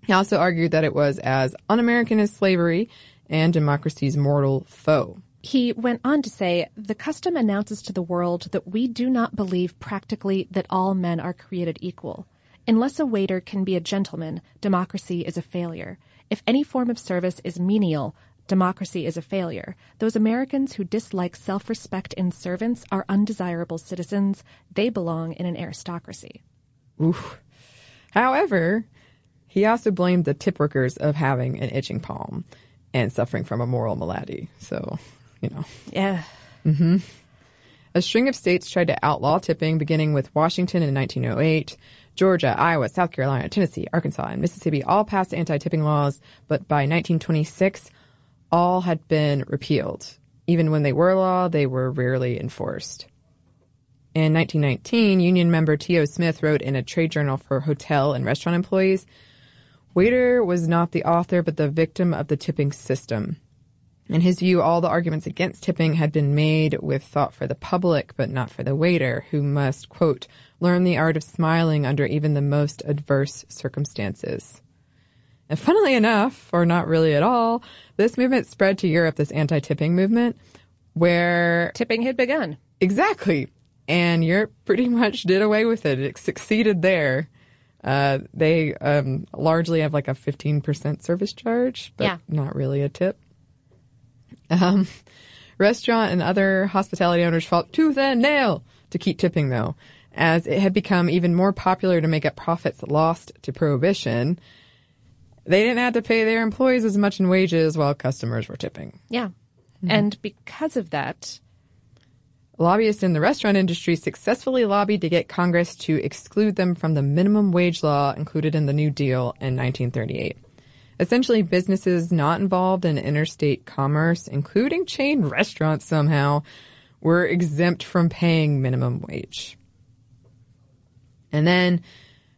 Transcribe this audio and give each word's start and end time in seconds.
He 0.07 0.13
also 0.13 0.39
argued 0.39 0.73
that 0.73 0.85
it 0.85 0.95
was 0.95 1.19
as 1.19 1.55
un-American 1.69 2.19
as 2.19 2.33
slavery 2.33 2.91
and 3.31 3.53
democracy's 3.53 4.17
mortal 4.17 4.67
foe. 4.69 5.19
He 5.45 5.75
went 5.75 6.01
on 6.05 6.23
to 6.23 6.31
say, 6.31 6.71
The 6.75 6.95
custom 6.95 7.37
announces 7.37 7.83
to 7.83 7.93
the 7.93 8.01
world 8.01 8.49
that 8.53 8.67
we 8.67 8.89
do 8.89 9.11
not 9.11 9.37
believe 9.37 9.79
practically 9.79 10.49
that 10.51 10.67
all 10.71 10.95
men 10.95 11.21
are 11.21 11.35
created 11.35 11.77
equal. 11.83 12.27
Unless 12.67 12.99
a 12.99 13.05
waiter 13.05 13.43
can 13.43 13.63
be 13.63 13.77
a 13.77 13.81
gentleman, 13.81 14.41
democracy 14.63 15.21
is 15.21 15.37
a 15.37 15.43
failure. 15.43 15.99
If 16.31 16.43
any 16.47 16.63
form 16.63 16.89
of 16.89 16.99
service 16.99 17.43
is 17.45 17.61
menial, 17.61 18.17
democracy 18.49 19.05
is 19.05 19.19
a 19.19 19.23
failure. 19.23 19.77
Those 19.99 20.17
Americans 20.17 20.73
who 20.73 20.85
dislike 20.85 21.37
self 21.37 21.69
respect 21.69 22.15
in 22.15 22.33
servants 22.33 22.87
are 22.91 23.05
undesirable 23.07 23.77
citizens. 23.77 24.45
They 24.73 24.89
belong 24.89 25.35
in 25.35 25.45
an 25.45 25.59
aristocracy. 25.59 26.43
Oof. 26.99 27.39
However, 28.13 28.87
he 29.47 29.67
also 29.67 29.91
blamed 29.91 30.25
the 30.25 30.33
tip 30.33 30.59
workers 30.59 30.97
of 30.97 31.17
having 31.17 31.61
an 31.61 31.69
itching 31.69 32.01
palm 32.01 32.47
and 32.95 33.13
suffering 33.13 33.45
from 33.45 33.61
a 33.61 33.67
moral 33.67 33.95
malady. 33.95 34.49
So, 34.59 34.99
you 35.45 35.51
know. 35.51 35.65
Yeah. 35.93 36.23
Mm-hmm. 36.65 36.97
A 37.95 38.03
string 38.03 38.29
of 38.29 38.35
states 38.35 38.71
tried 38.71 38.89
to 38.89 38.99
outlaw 39.05 39.39
tipping, 39.39 39.79
beginning 39.79 40.15
with 40.15 40.35
Washington 40.35 40.83
in 40.83 40.95
1908. 40.95 41.77
Georgia, 42.17 42.55
Iowa, 42.59 42.89
South 42.89 43.11
Carolina, 43.11 43.49
Tennessee, 43.49 43.87
Arkansas, 43.93 44.27
and 44.27 44.41
Mississippi 44.41 44.83
all 44.83 45.05
passed 45.05 45.35
anti-tipping 45.35 45.83
laws, 45.83 46.21
but 46.49 46.67
by 46.67 46.83
1926, 46.83 47.91
all 48.51 48.81
had 48.81 49.07
been 49.09 49.45
repealed. 49.47 50.17
Even 50.47 50.71
when 50.71 50.83
they 50.83 50.93
were 50.93 51.15
law, 51.15 51.49
they 51.49 51.67
were 51.67 51.91
rarely 51.91 52.41
enforced. 52.41 53.07
In 54.15 54.33
1919, 54.33 55.21
union 55.21 55.51
member 55.51 55.77
T.O. 55.77 56.05
Smith 56.05 56.43
wrote 56.43 56.63
in 56.63 56.77
a 56.77 56.83
trade 56.83 57.11
journal 57.11 57.37
for 57.37 57.61
hotel 57.61 58.13
and 58.13 58.25
restaurant 58.25 58.55
employees, 58.55 59.07
Waiter 59.95 60.45
was 60.45 60.67
not 60.67 60.91
the 60.91 61.05
author, 61.05 61.43
but 61.43 61.57
the 61.57 61.69
victim 61.69 62.13
of 62.13 62.27
the 62.27 62.37
tipping 62.37 62.73
system. 62.73 63.37
In 64.09 64.21
his 64.21 64.41
view, 64.41 64.61
all 64.61 64.81
the 64.81 64.89
arguments 64.89 65.27
against 65.27 65.63
tipping 65.63 65.95
had 65.95 66.13
been 66.13 66.35
made 66.35 66.79
with 66.83 67.03
thought 67.03 67.33
for 67.33 67.47
the 67.47 67.55
public, 67.55 68.15
but 68.17 68.29
not 68.29 68.51
for 68.51 68.63
the 68.63 68.77
waiter, 68.77 69.25
who 69.31 69.43
must, 69.43 69.89
quote, 69.89 70.27
learn 70.61 70.85
the 70.85 70.99
art 70.99 71.17
of 71.17 71.25
smiling 71.25 71.87
under 71.87 72.05
even 72.05 72.35
the 72.35 72.43
most 72.43 72.83
adverse 72.85 73.47
circumstances. 73.49 74.61
And 75.49 75.59
funnily 75.59 75.95
enough, 75.95 76.51
or 76.53 76.67
not 76.67 76.87
really 76.87 77.15
at 77.15 77.23
all, 77.23 77.63
this 77.97 78.19
movement 78.19 78.47
spread 78.47 78.79
to 78.79 78.89
Europe, 78.89 79.17
this 79.17 79.31
anti 79.31 79.59
tipping 79.61 79.95
movement, 79.95 80.37
where 80.93 81.73
tipping 81.75 82.03
had 82.03 82.17
begun. 82.17 82.59
Exactly. 82.81 83.49
And 83.89 84.25
Europe 84.25 84.53
pretty 84.65 84.89
much 84.89 85.23
did 85.23 85.43
away 85.43 85.65
with 85.65 85.87
it. 85.87 85.99
It 85.99 86.19
succeeded 86.19 86.83
there. 86.83 87.29
Uh, 87.83 88.21
they 88.33 88.75
um, 88.75 89.27
largely 89.35 89.81
have 89.81 89.93
like 89.93 90.09
a 90.09 90.15
15% 90.15 91.03
service 91.03 91.33
charge, 91.35 91.93
but 91.99 92.05
yeah. 92.05 92.19
not 92.29 92.57
really 92.57 92.81
a 92.81 92.89
tip. 92.89 93.19
Um, 94.51 94.87
restaurant 95.59 96.13
and 96.13 96.23
other 96.23 96.67
hospitality 96.67 97.23
owners 97.23 97.45
fought 97.45 97.73
tooth 97.73 97.99
and 97.99 98.21
nail 98.21 98.65
to 98.91 98.99
keep 98.99 99.19
tipping, 99.19 99.49
though, 99.49 99.77
as 100.13 100.47
it 100.47 100.59
had 100.59 100.73
become 100.73 101.11
even 101.11 101.35
more 101.35 101.53
popular 101.53 102.01
to 102.01 102.09
make 102.09 102.25
up 102.25 102.37
profits 102.37 102.83
lost 102.83 103.33
to 103.43 103.53
prohibition. 103.53 104.39
They 105.45 105.63
didn't 105.63 105.79
have 105.79 105.95
to 105.95 106.03
pay 106.03 106.25
their 106.25 106.43
employees 106.43 106.85
as 106.85 106.97
much 106.97 107.21
in 107.21 107.29
wages 107.29 107.77
while 107.77 107.95
customers 107.95 108.49
were 108.49 108.57
tipping. 108.57 108.99
Yeah. 109.09 109.29
Mm-hmm. 109.29 109.91
And 109.91 110.23
because 110.23 110.77
of 110.77 110.91
that, 110.91 111.39
lobbyists 112.59 113.03
in 113.03 113.13
the 113.13 113.21
restaurant 113.21 113.57
industry 113.57 113.97
successfully 113.97 114.65
lobbied 114.65 115.03
to 115.03 115.09
get 115.09 115.29
Congress 115.29 115.75
to 115.77 116.03
exclude 116.03 116.57
them 116.57 116.75
from 116.75 116.95
the 116.95 117.03
minimum 117.03 117.53
wage 117.53 117.83
law 117.83 118.15
included 118.17 118.55
in 118.55 118.67
the 118.67 118.73
New 118.73 118.91
Deal 118.91 119.35
in 119.41 119.57
1938. 119.57 120.39
Essentially, 121.01 121.43
businesses 121.43 122.13
not 122.13 122.41
involved 122.41 122.85
in 122.85 122.99
interstate 122.99 123.67
commerce, 123.67 124.29
including 124.29 124.87
chain 124.87 125.23
restaurants 125.23 125.85
somehow, 125.85 126.43
were 127.01 127.27
exempt 127.27 127.83
from 127.83 128.09
paying 128.09 128.63
minimum 128.63 129.05
wage. 129.07 129.59
And 131.33 131.47
then 131.47 131.83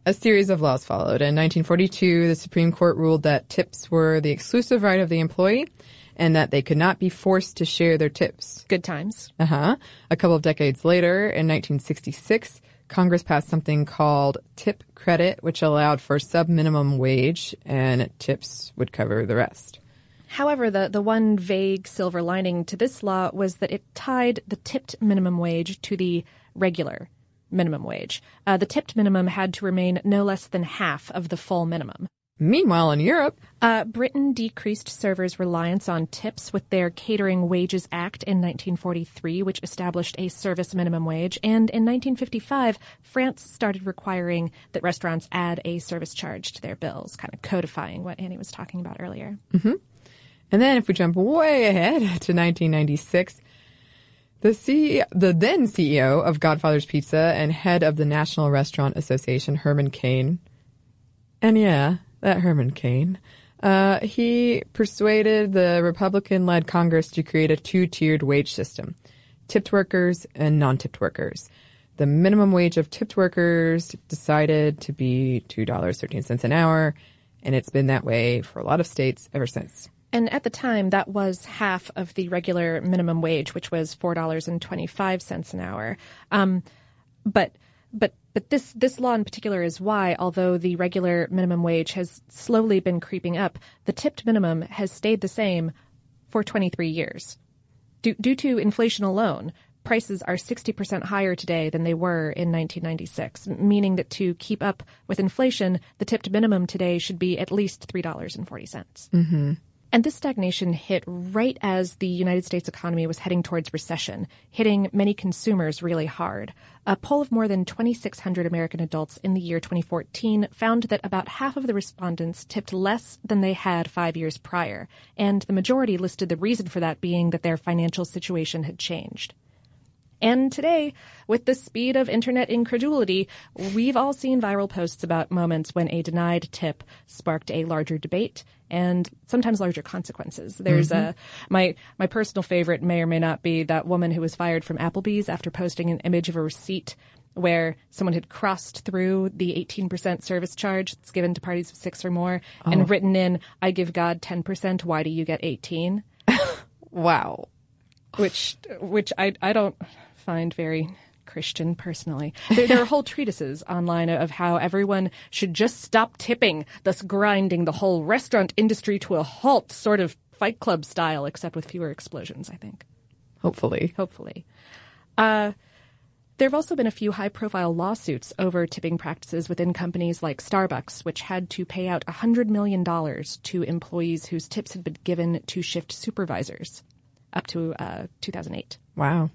a 0.07 0.15
series 0.15 0.51
of 0.51 0.61
laws 0.61 0.85
followed. 0.85 1.21
In 1.21 1.35
1942, 1.35 2.29
the 2.29 2.35
Supreme 2.35 2.73
Court 2.73 2.97
ruled 2.97 3.25
that 3.25 3.49
tips 3.49 3.91
were 3.91 4.21
the 4.21 4.31
exclusive 4.31 4.83
right 4.83 5.01
of 5.01 5.09
the 5.09 5.21
employee 5.21 5.69
and 6.17 6.35
that 6.35 6.51
they 6.51 6.63
could 6.63 6.79
not 6.79 6.99
be 6.99 7.09
forced 7.09 7.59
to 7.59 7.65
share 7.65 7.99
their 7.99 8.09
tips. 8.09 8.65
Good 8.69 8.85
times. 8.85 9.33
Uh 9.39 9.47
huh. 9.47 9.77
A 10.11 10.17
couple 10.17 10.37
of 10.37 10.43
decades 10.43 10.85
later, 10.85 11.25
in 11.25 11.47
1966, 11.47 12.61
Congress 12.89 13.23
passed 13.23 13.49
something 13.49 13.85
called 13.85 14.39
tip 14.55 14.85
credit, 14.95 15.43
which 15.43 15.63
allowed 15.63 16.01
for 16.01 16.19
sub 16.19 16.49
minimum 16.49 16.99
wage, 16.99 17.55
and 17.65 18.11
tips 18.19 18.73
would 18.77 18.93
cover 18.93 19.27
the 19.27 19.37
rest. 19.37 19.81
However, 20.29 20.71
the, 20.71 20.89
the 20.89 21.03
one 21.03 21.39
vague 21.39 21.87
silver 21.87 22.23
lining 22.23 22.65
to 22.67 22.77
this 22.77 23.03
law 23.03 23.31
was 23.33 23.57
that 23.57 23.71
it 23.71 23.83
tied 23.95 24.41
the 24.47 24.57
tipped 24.57 24.97
minimum 25.01 25.39
wage 25.39 25.81
to 25.83 25.97
the 25.97 26.25
regular 26.55 27.09
minimum 27.51 27.85
wage. 27.85 28.23
Uh, 28.47 28.57
the 28.57 28.67
tipped 28.67 28.97
minimum 28.97 29.29
had 29.29 29.55
to 29.55 29.65
remain 29.65 30.01
no 30.05 30.25
less 30.25 30.47
than 30.47 30.63
half 30.63 31.11
of 31.13 31.29
the 31.29 31.37
full 31.37 31.67
minimum. 31.67 32.09
Meanwhile, 32.39 32.91
in 32.93 33.01
Europe, 33.01 33.41
uh, 33.63 33.85
Britain 33.85 34.35
decreased 34.35 34.91
servers' 34.91 35.39
reliance 35.39 35.89
on 35.89 36.07
tips 36.09 36.53
with 36.53 36.69
their 36.69 36.91
Catering 36.91 37.49
Wages 37.49 37.89
Act 37.91 38.25
in 38.25 38.43
1943, 38.43 39.43
which 39.43 39.61
established 39.63 40.17
a 40.19 40.29
service 40.29 40.75
minimum 40.75 41.07
wage. 41.07 41.39
And 41.43 41.71
in 41.71 41.87
1955, 41.87 42.79
France 43.03 43.43
started 43.43 43.87
requiring 43.87 44.51
that 44.73 44.83
restaurants 44.83 45.29
add 45.33 45.63
a 45.65 45.79
service 45.79 46.13
charge 46.13 46.53
to 46.53 46.63
their 46.63 46.77
bills, 46.77 47.17
kind 47.17 47.33
of 47.33 47.41
codifying 47.41 48.05
what 48.05 48.21
Annie 48.21 48.37
was 48.37 48.53
talking 48.53 48.81
about 48.81 48.99
earlier. 49.01 49.39
Mm-hmm. 49.55 49.73
And 50.53 50.63
then 50.63 50.77
if 50.77 50.89
we 50.89 50.95
jump 50.95 51.17
way 51.17 51.65
ahead 51.65 52.01
to 52.03 52.35
1996, 52.35 53.41
the, 54.43 54.51
CEO, 54.51 55.05
the 55.11 55.33
then 55.33 55.67
CEO 55.67 56.23
of 56.23 56.39
Godfather's 56.39 56.85
Pizza 56.85 57.33
and 57.35 57.51
head 57.51 57.83
of 57.83 57.97
the 57.97 58.05
National 58.05 58.51
Restaurant 58.51 58.99
Association, 58.99 59.57
Herman 59.57 59.89
Cain, 59.89 60.39
and 61.43 61.59
yeah, 61.59 61.97
that 62.27 62.41
Herman 62.41 62.73
Cain, 62.73 63.21
uh, 63.63 64.01
he 64.01 64.65
persuaded 64.73 65.53
the 65.53 65.81
Republican 65.81 66.45
led 66.45 66.67
Congress 66.67 67.09
to 67.13 67.23
create 67.23 67.53
a 67.53 67.57
two 67.57 67.87
tiered 67.87 68.25
wage 68.25 68.53
system 68.53 68.97
tipped 69.47 69.71
workers 69.71 70.27
and 70.35 70.59
non 70.59 70.77
tipped 70.77 71.01
workers. 71.01 71.49
The 71.99 72.07
minimum 72.07 72.51
wage 72.51 72.79
of 72.79 72.91
tipped 72.91 73.17
workers 73.17 73.95
decided 74.09 74.81
to 74.81 74.93
be 74.93 75.45
$2.13 75.49 76.43
an 76.43 76.53
hour, 76.53 76.97
and 77.45 77.55
it's 77.55 77.71
been 77.71 77.87
that 77.87 78.03
way 78.03 78.43
for 78.43 78.59
a 78.59 78.65
lot 78.65 78.81
of 78.81 78.89
states 78.89 79.29
ever 79.33 79.47
since. 79.47 79.89
And 80.13 80.33
at 80.33 80.43
the 80.43 80.51
time, 80.51 80.91
that 80.91 81.07
was 81.07 81.45
half 81.45 81.93
of 81.95 82.13
the 82.15 82.29
regular 82.29 82.81
minimum 82.81 83.23
wage, 83.23 83.55
which 83.55 83.71
was 83.71 83.95
$4.25 83.95 85.55
an 85.55 85.61
hour. 85.61 85.97
Um, 86.33 86.65
but 87.25 87.53
but 87.93 88.15
but 88.37 88.51
this 88.51 88.75
this 88.75 89.01
law 89.01 89.15
in 89.15 89.25
particular 89.25 89.63
is 89.63 89.81
why, 89.81 90.15
although 90.19 90.59
the 90.59 90.77
regular 90.77 91.27
minimum 91.31 91.63
wage 91.63 91.93
has 91.93 92.21
slowly 92.29 92.81
been 92.81 93.01
creeping 93.01 93.39
up, 93.39 93.59
the 93.87 93.95
tipped 93.95 94.27
minimum 94.27 94.61
has 94.61 94.93
stayed 94.93 95.23
the 95.23 95.27
same 95.27 95.73
for 96.29 96.45
23 96.45 96.87
years. 96.87 97.39
Due, 98.03 98.15
due 98.21 98.37
to 98.37 98.59
inflation 98.59 99.07
alone, 99.07 99.55
prices 99.85 100.21
are 100.21 100.35
60% 100.35 101.05
higher 101.05 101.35
today 101.35 101.71
than 101.71 101.85
they 101.85 101.95
were 101.95 102.29
in 102.31 102.53
1996, 102.53 103.49
meaning 103.49 103.97
that 103.97 104.11
to 104.11 104.35
keep 104.35 104.63
up 104.63 104.83
with 105.07 105.19
inflation, 105.19 105.81
the 105.97 106.05
tipped 106.05 106.29
minimum 106.29 106.67
today 106.67 106.99
should 106.99 107.19
be 107.19 107.39
at 107.39 107.51
least 107.51 107.89
$3.40. 107.89 108.85
Mm-hmm. 109.15 109.53
And 109.93 110.05
this 110.05 110.17
stagnation 110.17 110.73
hit 110.73 111.05
right 111.07 111.57
as 111.63 111.95
the 111.95 112.07
United 112.07 112.45
States 112.45 112.69
economy 112.69 113.07
was 113.07 113.19
heading 113.19 113.43
towards 113.43 113.73
recession, 113.73 114.29
hitting 114.51 114.91
many 114.93 115.15
consumers 115.15 115.83
really 115.83 116.07
hard. 116.07 116.53
A 116.89 116.95
poll 116.95 117.21
of 117.21 117.33
more 117.33 117.49
than 117.49 117.65
2,600 117.65 118.47
American 118.47 118.79
adults 118.79 119.17
in 119.25 119.35
the 119.35 119.41
year 119.41 119.59
2014 119.59 120.47
found 120.53 120.85
that 120.85 121.01
about 121.03 121.27
half 121.27 121.57
of 121.57 121.67
the 121.67 121.75
respondents 121.75 122.45
tipped 122.45 122.73
less 122.73 123.19
than 123.25 123.41
they 123.41 123.55
had 123.55 123.91
five 123.91 124.17
years 124.17 124.39
prior, 124.39 124.89
and 125.17 125.43
the 125.43 125.53
majority 125.53 125.99
listed 125.99 126.29
the 126.29 126.37
reason 126.37 126.69
for 126.69 126.79
that 126.79 127.01
being 127.01 127.31
that 127.31 127.43
their 127.43 127.57
financial 127.57 128.05
situation 128.05 128.63
had 128.63 128.79
changed. 128.79 129.35
And 130.21 130.51
today, 130.51 130.95
with 131.27 131.45
the 131.45 131.55
speed 131.55 131.97
of 131.97 132.09
internet 132.09 132.49
incredulity, 132.49 133.29
we've 133.75 133.97
all 133.97 134.13
seen 134.13 134.41
viral 134.41 134.69
posts 134.69 135.05
about 135.05 135.31
moments 135.31 135.75
when 135.75 135.91
a 135.91 136.03
denied 136.03 136.49
tip 136.53 136.83
sparked 137.07 137.51
a 137.51 137.65
larger 137.65 137.99
debate 137.99 138.45
and 138.71 139.09
sometimes 139.27 139.61
larger 139.61 139.83
consequences. 139.83 140.57
There's 140.57 140.89
mm-hmm. 140.89 141.11
a 141.11 141.15
my 141.49 141.75
my 141.99 142.07
personal 142.07 142.43
favorite 142.43 142.83
may 142.83 143.03
or 143.03 143.07
may 143.07 143.19
not 143.19 143.43
be 143.43 143.63
that 143.65 143.87
woman 143.87 144.11
who 144.11 144.21
was 144.21 144.35
fired 144.35 144.65
from 144.65 144.79
Applebee's 144.79 145.29
after 145.29 145.51
posting 145.51 145.91
an 145.91 146.01
image 146.01 146.29
of 146.29 146.37
a 146.37 146.43
receipt 146.43 146.97
where 147.35 147.77
someone 147.91 148.15
had 148.15 148.31
crossed 148.31 148.87
through 148.87 149.31
the 149.35 149.53
18% 149.53 150.23
service 150.23 150.55
charge 150.55 150.95
that's 150.95 151.11
given 151.11 151.35
to 151.35 151.41
parties 151.41 151.71
of 151.71 151.77
6 151.77 152.05
or 152.07 152.11
more 152.11 152.41
oh. 152.65 152.71
and 152.71 152.89
written 152.89 153.15
in 153.15 153.41
I 153.61 153.73
give 153.73 153.93
God 153.93 154.23
10%, 154.23 154.85
why 154.85 155.03
do 155.03 155.11
you 155.11 155.27
get 155.27 155.41
18? 155.43 156.03
wow. 156.91 157.49
Which 158.17 158.57
which 158.81 159.13
I 159.19 159.35
I 159.43 159.53
don't 159.53 159.77
find 160.27 160.53
very 160.53 160.91
Christian 161.25 161.75
personally. 161.75 162.35
There, 162.51 162.67
there, 162.67 162.83
are 162.83 162.85
whole 162.85 163.03
treatises 163.03 163.63
online 163.69 164.11
of 164.11 164.31
how 164.31 164.57
everyone 164.57 165.11
should 165.31 165.55
just 165.55 165.83
stop 165.83 166.17
tipping, 166.19 166.67
thus 166.85 167.01
grinding 167.03 167.65
the 167.65 167.73
whole 167.73 168.05
restaurant 168.05 168.53
industry 168.57 168.99
to 169.01 169.17
a 169.17 169.23
halt, 169.23 169.73
sort 169.73 170.01
of 170.01 170.17
Fight 170.33 170.61
Club 170.61 170.85
style, 170.85 171.25
except 171.25 171.57
with 171.57 171.71
fewer 171.71 171.91
explosions, 171.91 172.51
I 172.51 172.57
think. 172.57 172.85
Hopefully. 173.41 173.95
Hopefully. 173.97 174.45
Uh, 175.17 175.53
there 176.39 176.47
have 176.47 176.55
also 176.55 176.77
been 176.77 176.87
a 176.87 176.91
few 176.91 177.13
high 177.13 177.31
profile 177.31 177.75
lawsuits 177.75 178.35
over 178.39 178.67
tipping 178.67 178.99
practices 178.99 179.49
within 179.49 179.73
companies 179.73 180.23
like 180.23 180.43
Starbucks, 180.43 181.05
which 181.05 181.23
had 181.23 181.49
to 181.51 181.65
pay 181.65 181.89
out 181.89 182.05
$100 182.07 182.49
million 182.49 182.85
to 182.85 183.63
employees 183.63 184.27
whose 184.27 184.47
tips 184.49 184.75
had 184.75 184.85
been 184.85 184.99
given 185.05 185.41
to 185.47 185.63
shift 185.63 185.93
supervisors 185.93 186.83
up 187.33 187.47
to 187.49 187.75
uh, 187.75 188.07
2008. 188.21 188.77
Wow. 188.97 189.31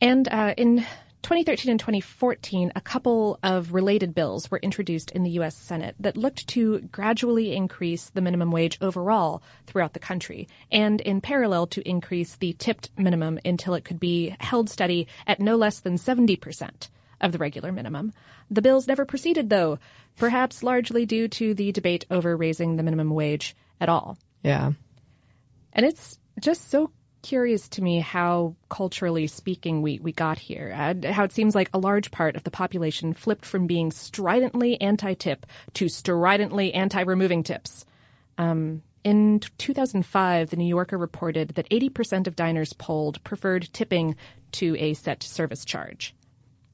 And 0.00 0.28
uh, 0.28 0.54
in 0.56 0.84
2013 1.22 1.70
and 1.70 1.80
2014, 1.80 2.72
a 2.76 2.80
couple 2.80 3.38
of 3.42 3.72
related 3.72 4.14
bills 4.14 4.50
were 4.50 4.58
introduced 4.58 5.10
in 5.10 5.24
the 5.24 5.30
U.S. 5.30 5.56
Senate 5.56 5.96
that 5.98 6.16
looked 6.16 6.46
to 6.48 6.80
gradually 6.92 7.54
increase 7.54 8.10
the 8.10 8.20
minimum 8.20 8.52
wage 8.52 8.78
overall 8.80 9.42
throughout 9.66 9.92
the 9.92 9.98
country, 9.98 10.46
and 10.70 11.00
in 11.00 11.20
parallel 11.20 11.66
to 11.68 11.88
increase 11.88 12.36
the 12.36 12.52
tipped 12.58 12.90
minimum 12.96 13.40
until 13.44 13.74
it 13.74 13.84
could 13.84 13.98
be 13.98 14.36
held 14.38 14.70
steady 14.70 15.08
at 15.26 15.40
no 15.40 15.56
less 15.56 15.80
than 15.80 15.96
70% 15.96 16.88
of 17.20 17.32
the 17.32 17.38
regular 17.38 17.72
minimum. 17.72 18.12
The 18.50 18.62
bills 18.62 18.86
never 18.86 19.04
proceeded, 19.04 19.50
though, 19.50 19.78
perhaps 20.16 20.62
largely 20.62 21.06
due 21.06 21.28
to 21.28 21.54
the 21.54 21.72
debate 21.72 22.04
over 22.10 22.36
raising 22.36 22.76
the 22.76 22.82
minimum 22.82 23.10
wage 23.10 23.56
at 23.80 23.88
all. 23.88 24.16
Yeah. 24.44 24.72
And 25.72 25.84
it's 25.84 26.18
just 26.40 26.70
so 26.70 26.90
curious 27.26 27.68
to 27.68 27.82
me 27.82 27.98
how, 27.98 28.54
culturally 28.68 29.26
speaking, 29.26 29.82
we, 29.82 29.98
we 29.98 30.12
got 30.12 30.38
here. 30.38 30.72
Uh, 30.72 31.10
how 31.10 31.24
it 31.24 31.32
seems 31.32 31.56
like 31.56 31.68
a 31.74 31.78
large 31.78 32.12
part 32.12 32.36
of 32.36 32.44
the 32.44 32.52
population 32.52 33.12
flipped 33.12 33.44
from 33.44 33.66
being 33.66 33.90
stridently 33.90 34.80
anti 34.80 35.12
tip 35.14 35.44
to 35.74 35.88
stridently 35.88 36.72
anti 36.72 37.00
removing 37.00 37.42
tips. 37.42 37.84
Um, 38.38 38.82
in 39.02 39.40
2005, 39.58 40.50
The 40.50 40.56
New 40.56 40.68
Yorker 40.68 40.96
reported 40.96 41.48
that 41.50 41.68
80% 41.68 42.28
of 42.28 42.36
diners 42.36 42.72
polled 42.72 43.22
preferred 43.24 43.70
tipping 43.72 44.14
to 44.52 44.76
a 44.78 44.94
set 44.94 45.24
service 45.24 45.64
charge. 45.64 46.14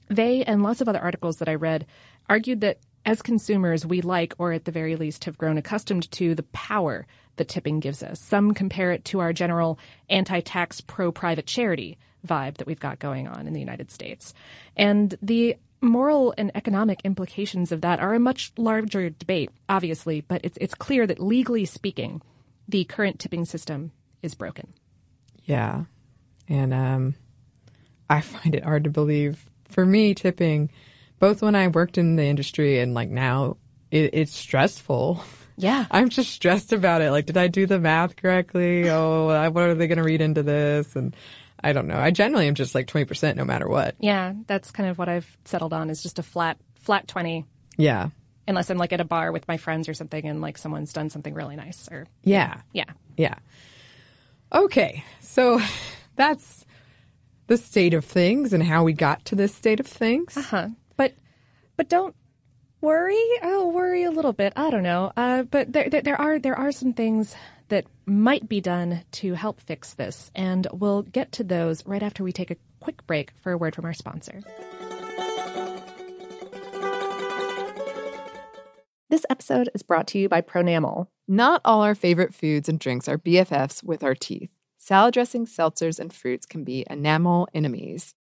They 0.08 0.44
and 0.44 0.62
lots 0.62 0.82
of 0.82 0.88
other 0.88 1.00
articles 1.00 1.38
that 1.38 1.48
I 1.48 1.54
read 1.54 1.86
argued 2.28 2.60
that 2.60 2.78
as 3.06 3.22
consumers, 3.22 3.86
we 3.86 4.02
like, 4.02 4.34
or 4.38 4.52
at 4.52 4.66
the 4.66 4.70
very 4.70 4.96
least 4.96 5.24
have 5.24 5.38
grown 5.38 5.56
accustomed 5.56 6.10
to, 6.12 6.34
the 6.34 6.44
power 6.44 7.06
that 7.36 7.48
tipping 7.48 7.80
gives 7.80 8.02
us. 8.02 8.20
Some 8.20 8.54
compare 8.54 8.92
it 8.92 9.04
to 9.06 9.20
our 9.20 9.32
general 9.32 9.78
anti 10.08 10.40
tax, 10.40 10.80
pro 10.80 11.12
private 11.12 11.46
charity 11.46 11.98
vibe 12.26 12.58
that 12.58 12.66
we've 12.66 12.80
got 12.80 12.98
going 12.98 13.26
on 13.26 13.46
in 13.46 13.52
the 13.52 13.60
United 13.60 13.90
States. 13.90 14.34
And 14.76 15.16
the 15.22 15.56
moral 15.80 16.32
and 16.38 16.50
economic 16.54 17.00
implications 17.04 17.72
of 17.72 17.80
that 17.80 18.00
are 18.00 18.14
a 18.14 18.20
much 18.20 18.52
larger 18.56 19.10
debate, 19.10 19.50
obviously, 19.68 20.20
but 20.20 20.40
it's, 20.44 20.56
it's 20.60 20.74
clear 20.74 21.06
that 21.06 21.18
legally 21.18 21.64
speaking, 21.64 22.22
the 22.68 22.84
current 22.84 23.18
tipping 23.18 23.44
system 23.44 23.90
is 24.22 24.34
broken. 24.34 24.72
Yeah. 25.44 25.84
And 26.48 26.72
um, 26.72 27.14
I 28.08 28.20
find 28.20 28.54
it 28.54 28.64
hard 28.64 28.84
to 28.84 28.90
believe. 28.90 29.44
For 29.68 29.84
me, 29.84 30.14
tipping, 30.14 30.70
both 31.18 31.42
when 31.42 31.54
I 31.54 31.68
worked 31.68 31.98
in 31.98 32.16
the 32.16 32.24
industry 32.24 32.78
and 32.78 32.94
like 32.94 33.08
now, 33.08 33.56
it, 33.90 34.10
it's 34.12 34.32
stressful. 34.32 35.24
Yeah. 35.56 35.86
I'm 35.90 36.08
just 36.08 36.30
stressed 36.30 36.72
about 36.72 37.02
it. 37.02 37.10
Like, 37.10 37.26
did 37.26 37.36
I 37.36 37.48
do 37.48 37.66
the 37.66 37.78
math 37.78 38.16
correctly? 38.16 38.88
Oh, 38.88 39.50
what 39.50 39.64
are 39.64 39.74
they 39.74 39.86
going 39.86 39.98
to 39.98 40.04
read 40.04 40.20
into 40.20 40.42
this? 40.42 40.96
And 40.96 41.14
I 41.62 41.72
don't 41.72 41.86
know. 41.86 41.98
I 41.98 42.10
generally 42.10 42.48
am 42.48 42.54
just 42.54 42.74
like 42.74 42.86
20% 42.86 43.36
no 43.36 43.44
matter 43.44 43.68
what. 43.68 43.96
Yeah. 44.00 44.32
That's 44.46 44.70
kind 44.70 44.88
of 44.88 44.98
what 44.98 45.08
I've 45.08 45.36
settled 45.44 45.72
on 45.72 45.90
is 45.90 46.02
just 46.02 46.18
a 46.18 46.22
flat, 46.22 46.58
flat 46.80 47.06
20. 47.08 47.44
Yeah. 47.76 48.08
Unless 48.48 48.70
I'm 48.70 48.78
like 48.78 48.92
at 48.92 49.00
a 49.00 49.04
bar 49.04 49.30
with 49.30 49.46
my 49.46 49.56
friends 49.56 49.88
or 49.88 49.94
something 49.94 50.24
and 50.26 50.40
like 50.40 50.58
someone's 50.58 50.92
done 50.92 51.10
something 51.10 51.34
really 51.34 51.56
nice 51.56 51.88
or. 51.90 52.06
Yeah. 52.24 52.60
Yeah. 52.72 52.90
Yeah. 53.16 53.36
Okay. 54.52 55.04
So 55.20 55.60
that's 56.16 56.66
the 57.46 57.56
state 57.56 57.94
of 57.94 58.04
things 58.04 58.52
and 58.52 58.62
how 58.62 58.84
we 58.84 58.92
got 58.92 59.24
to 59.26 59.34
this 59.34 59.54
state 59.54 59.80
of 59.80 59.86
things. 59.86 60.36
Uh 60.36 60.42
huh. 60.42 60.68
But, 60.96 61.14
but 61.76 61.88
don't 61.88 62.14
worry. 62.82 63.24
Oh, 63.42 63.68
worry 63.68 64.02
a 64.02 64.10
little 64.10 64.34
bit. 64.34 64.52
I 64.56 64.68
don't 64.70 64.82
know. 64.82 65.12
Uh, 65.16 65.44
but 65.44 65.72
there, 65.72 65.88
there, 65.88 66.02
there 66.02 66.20
are 66.20 66.38
there 66.38 66.58
are 66.58 66.72
some 66.72 66.92
things 66.92 67.34
that 67.68 67.86
might 68.04 68.46
be 68.48 68.60
done 68.60 69.02
to 69.12 69.32
help 69.32 69.60
fix 69.60 69.94
this, 69.94 70.30
and 70.34 70.66
we'll 70.72 71.02
get 71.02 71.32
to 71.32 71.44
those 71.44 71.86
right 71.86 72.02
after 72.02 72.22
we 72.22 72.32
take 72.32 72.50
a 72.50 72.56
quick 72.80 73.06
break 73.06 73.32
for 73.40 73.52
a 73.52 73.56
word 73.56 73.74
from 73.74 73.86
our 73.86 73.94
sponsor. 73.94 74.42
This 79.08 79.26
episode 79.30 79.70
is 79.74 79.82
brought 79.82 80.06
to 80.08 80.18
you 80.18 80.28
by 80.28 80.40
Pronamel. 80.40 81.06
Not 81.28 81.60
all 81.64 81.82
our 81.82 81.94
favorite 81.94 82.34
foods 82.34 82.68
and 82.68 82.78
drinks 82.78 83.08
are 83.08 83.18
BFFs 83.18 83.82
with 83.84 84.02
our 84.02 84.14
teeth. 84.14 84.50
Salad 84.78 85.14
dressings, 85.14 85.54
seltzers, 85.54 86.00
and 86.00 86.12
fruits 86.12 86.44
can 86.44 86.64
be 86.64 86.84
enamel 86.90 87.46
enemies. 87.54 88.14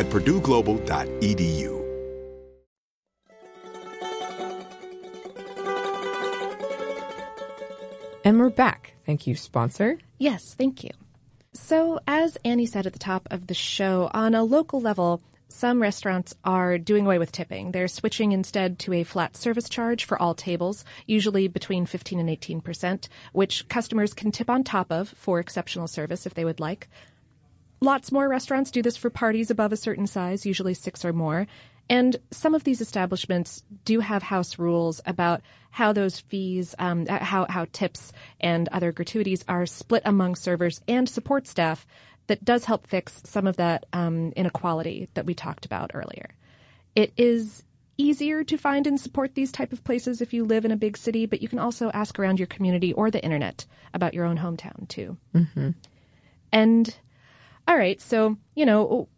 at 0.00 0.06
purdueglobal.edu. 0.06 1.80
And 8.24 8.38
we're 8.38 8.50
back. 8.50 8.94
Thank 9.04 9.26
you, 9.26 9.34
sponsor. 9.34 9.98
Yes, 10.18 10.54
thank 10.54 10.84
you. 10.84 10.90
So, 11.52 12.00
as 12.06 12.38
Annie 12.44 12.66
said 12.66 12.86
at 12.86 12.92
the 12.92 12.98
top 12.98 13.28
of 13.30 13.46
the 13.46 13.54
show, 13.54 14.10
on 14.14 14.34
a 14.34 14.42
local 14.42 14.80
level, 14.80 15.22
some 15.48 15.82
restaurants 15.82 16.34
are 16.44 16.78
doing 16.78 17.06
away 17.06 17.18
with 17.18 17.32
tipping. 17.32 17.72
They're 17.72 17.88
switching 17.88 18.30
instead 18.32 18.78
to 18.80 18.92
a 18.92 19.04
flat 19.04 19.36
service 19.36 19.68
charge 19.68 20.04
for 20.04 20.20
all 20.20 20.34
tables, 20.34 20.84
usually 21.06 21.48
between 21.48 21.86
15 21.86 22.20
and 22.20 22.30
18 22.30 22.60
percent, 22.60 23.08
which 23.32 23.68
customers 23.68 24.14
can 24.14 24.30
tip 24.30 24.48
on 24.48 24.62
top 24.62 24.92
of 24.92 25.08
for 25.08 25.40
exceptional 25.40 25.88
service 25.88 26.24
if 26.24 26.34
they 26.34 26.44
would 26.44 26.60
like. 26.60 26.88
Lots 27.80 28.12
more 28.12 28.28
restaurants 28.28 28.70
do 28.70 28.82
this 28.82 28.96
for 28.96 29.10
parties 29.10 29.50
above 29.50 29.72
a 29.72 29.76
certain 29.76 30.06
size, 30.06 30.44
usually 30.44 30.74
six 30.74 31.04
or 31.04 31.12
more. 31.12 31.46
And 31.88 32.16
some 32.30 32.54
of 32.54 32.62
these 32.62 32.80
establishments 32.80 33.64
do 33.84 34.00
have 34.00 34.22
house 34.22 34.58
rules 34.58 35.00
about 35.06 35.40
how 35.70 35.92
those 35.92 36.20
fees, 36.20 36.74
um, 36.78 37.06
how, 37.06 37.46
how 37.48 37.66
tips 37.72 38.12
and 38.38 38.68
other 38.68 38.92
gratuities 38.92 39.44
are 39.48 39.66
split 39.66 40.02
among 40.04 40.36
servers 40.36 40.82
and 40.86 41.08
support 41.08 41.46
staff 41.46 41.86
that 42.28 42.44
does 42.44 42.64
help 42.64 42.86
fix 42.86 43.22
some 43.24 43.46
of 43.46 43.56
that 43.56 43.86
um, 43.92 44.32
inequality 44.36 45.08
that 45.14 45.26
we 45.26 45.34
talked 45.34 45.66
about 45.66 45.90
earlier. 45.94 46.30
It 46.94 47.12
is 47.16 47.64
easier 47.96 48.44
to 48.44 48.56
find 48.56 48.86
and 48.86 49.00
support 49.00 49.34
these 49.34 49.50
type 49.50 49.72
of 49.72 49.82
places 49.82 50.20
if 50.20 50.32
you 50.32 50.44
live 50.44 50.64
in 50.64 50.70
a 50.70 50.76
big 50.76 50.96
city, 50.96 51.26
but 51.26 51.42
you 51.42 51.48
can 51.48 51.58
also 51.58 51.90
ask 51.90 52.18
around 52.18 52.38
your 52.38 52.46
community 52.46 52.92
or 52.92 53.10
the 53.10 53.22
internet 53.22 53.66
about 53.92 54.14
your 54.14 54.26
own 54.26 54.38
hometown 54.38 54.86
too. 54.88 55.16
Mm-hmm. 55.34 55.70
And 56.52 56.96
all 57.70 57.76
right, 57.76 58.00
so 58.00 58.36
you 58.56 58.66
know, 58.66 59.08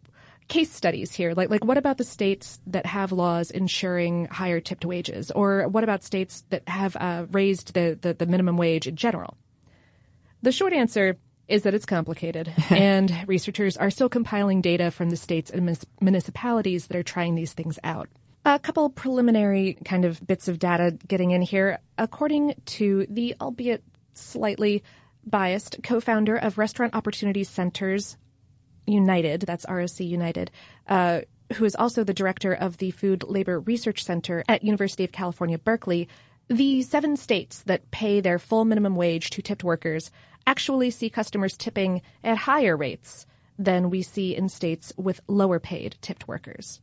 case 0.47 0.71
studies 0.71 1.11
here. 1.11 1.33
Like, 1.33 1.49
like 1.49 1.65
what 1.65 1.79
about 1.79 1.97
the 1.97 2.03
states 2.03 2.61
that 2.67 2.85
have 2.85 3.11
laws 3.11 3.49
ensuring 3.49 4.27
higher 4.27 4.59
tipped 4.59 4.85
wages, 4.85 5.31
or 5.31 5.67
what 5.67 5.83
about 5.83 6.03
states 6.03 6.43
that 6.51 6.61
have 6.69 6.95
uh, 6.97 7.25
raised 7.31 7.73
the, 7.73 7.97
the 7.99 8.13
the 8.13 8.27
minimum 8.27 8.55
wage 8.55 8.85
in 8.85 8.95
general? 8.95 9.37
The 10.43 10.51
short 10.51 10.71
answer 10.71 11.17
is 11.47 11.63
that 11.63 11.73
it's 11.73 11.87
complicated, 11.87 12.53
and 12.69 13.11
researchers 13.25 13.75
are 13.75 13.89
still 13.89 14.07
compiling 14.07 14.61
data 14.61 14.91
from 14.91 15.09
the 15.09 15.17
states 15.17 15.49
and 15.49 15.75
municipalities 15.99 16.85
that 16.87 16.95
are 16.95 17.01
trying 17.01 17.33
these 17.33 17.53
things 17.53 17.79
out. 17.83 18.07
A 18.45 18.59
couple 18.59 18.87
preliminary 18.91 19.79
kind 19.83 20.05
of 20.05 20.25
bits 20.27 20.47
of 20.47 20.59
data 20.59 20.95
getting 21.07 21.31
in 21.31 21.41
here. 21.41 21.79
According 21.97 22.53
to 22.65 23.07
the 23.09 23.35
albeit 23.41 23.83
slightly 24.13 24.83
biased 25.25 25.77
co 25.81 25.99
founder 25.99 26.35
of 26.35 26.59
Restaurant 26.59 26.93
Opportunity 26.93 27.43
Centers 27.43 28.15
United, 28.85 29.41
that's 29.41 29.65
ROC 29.69 29.99
United, 29.99 30.51
uh, 30.87 31.21
who 31.53 31.65
is 31.65 31.75
also 31.75 32.03
the 32.03 32.13
director 32.13 32.53
of 32.53 32.77
the 32.77 32.91
Food 32.91 33.23
Labor 33.23 33.59
Research 33.59 34.03
Center 34.03 34.43
at 34.47 34.63
University 34.63 35.03
of 35.03 35.11
California, 35.11 35.57
Berkeley, 35.57 36.07
the 36.47 36.81
seven 36.81 37.15
states 37.15 37.61
that 37.63 37.89
pay 37.91 38.19
their 38.19 38.39
full 38.39 38.65
minimum 38.65 38.95
wage 38.95 39.29
to 39.31 39.41
tipped 39.41 39.63
workers 39.63 40.11
actually 40.45 40.91
see 40.91 41.09
customers 41.09 41.55
tipping 41.55 42.01
at 42.23 42.37
higher 42.39 42.75
rates 42.75 43.25
than 43.57 43.89
we 43.89 44.01
see 44.01 44.35
in 44.35 44.49
states 44.49 44.91
with 44.97 45.21
lower 45.27 45.59
paid 45.59 45.95
tipped 46.01 46.27
workers. 46.27 46.81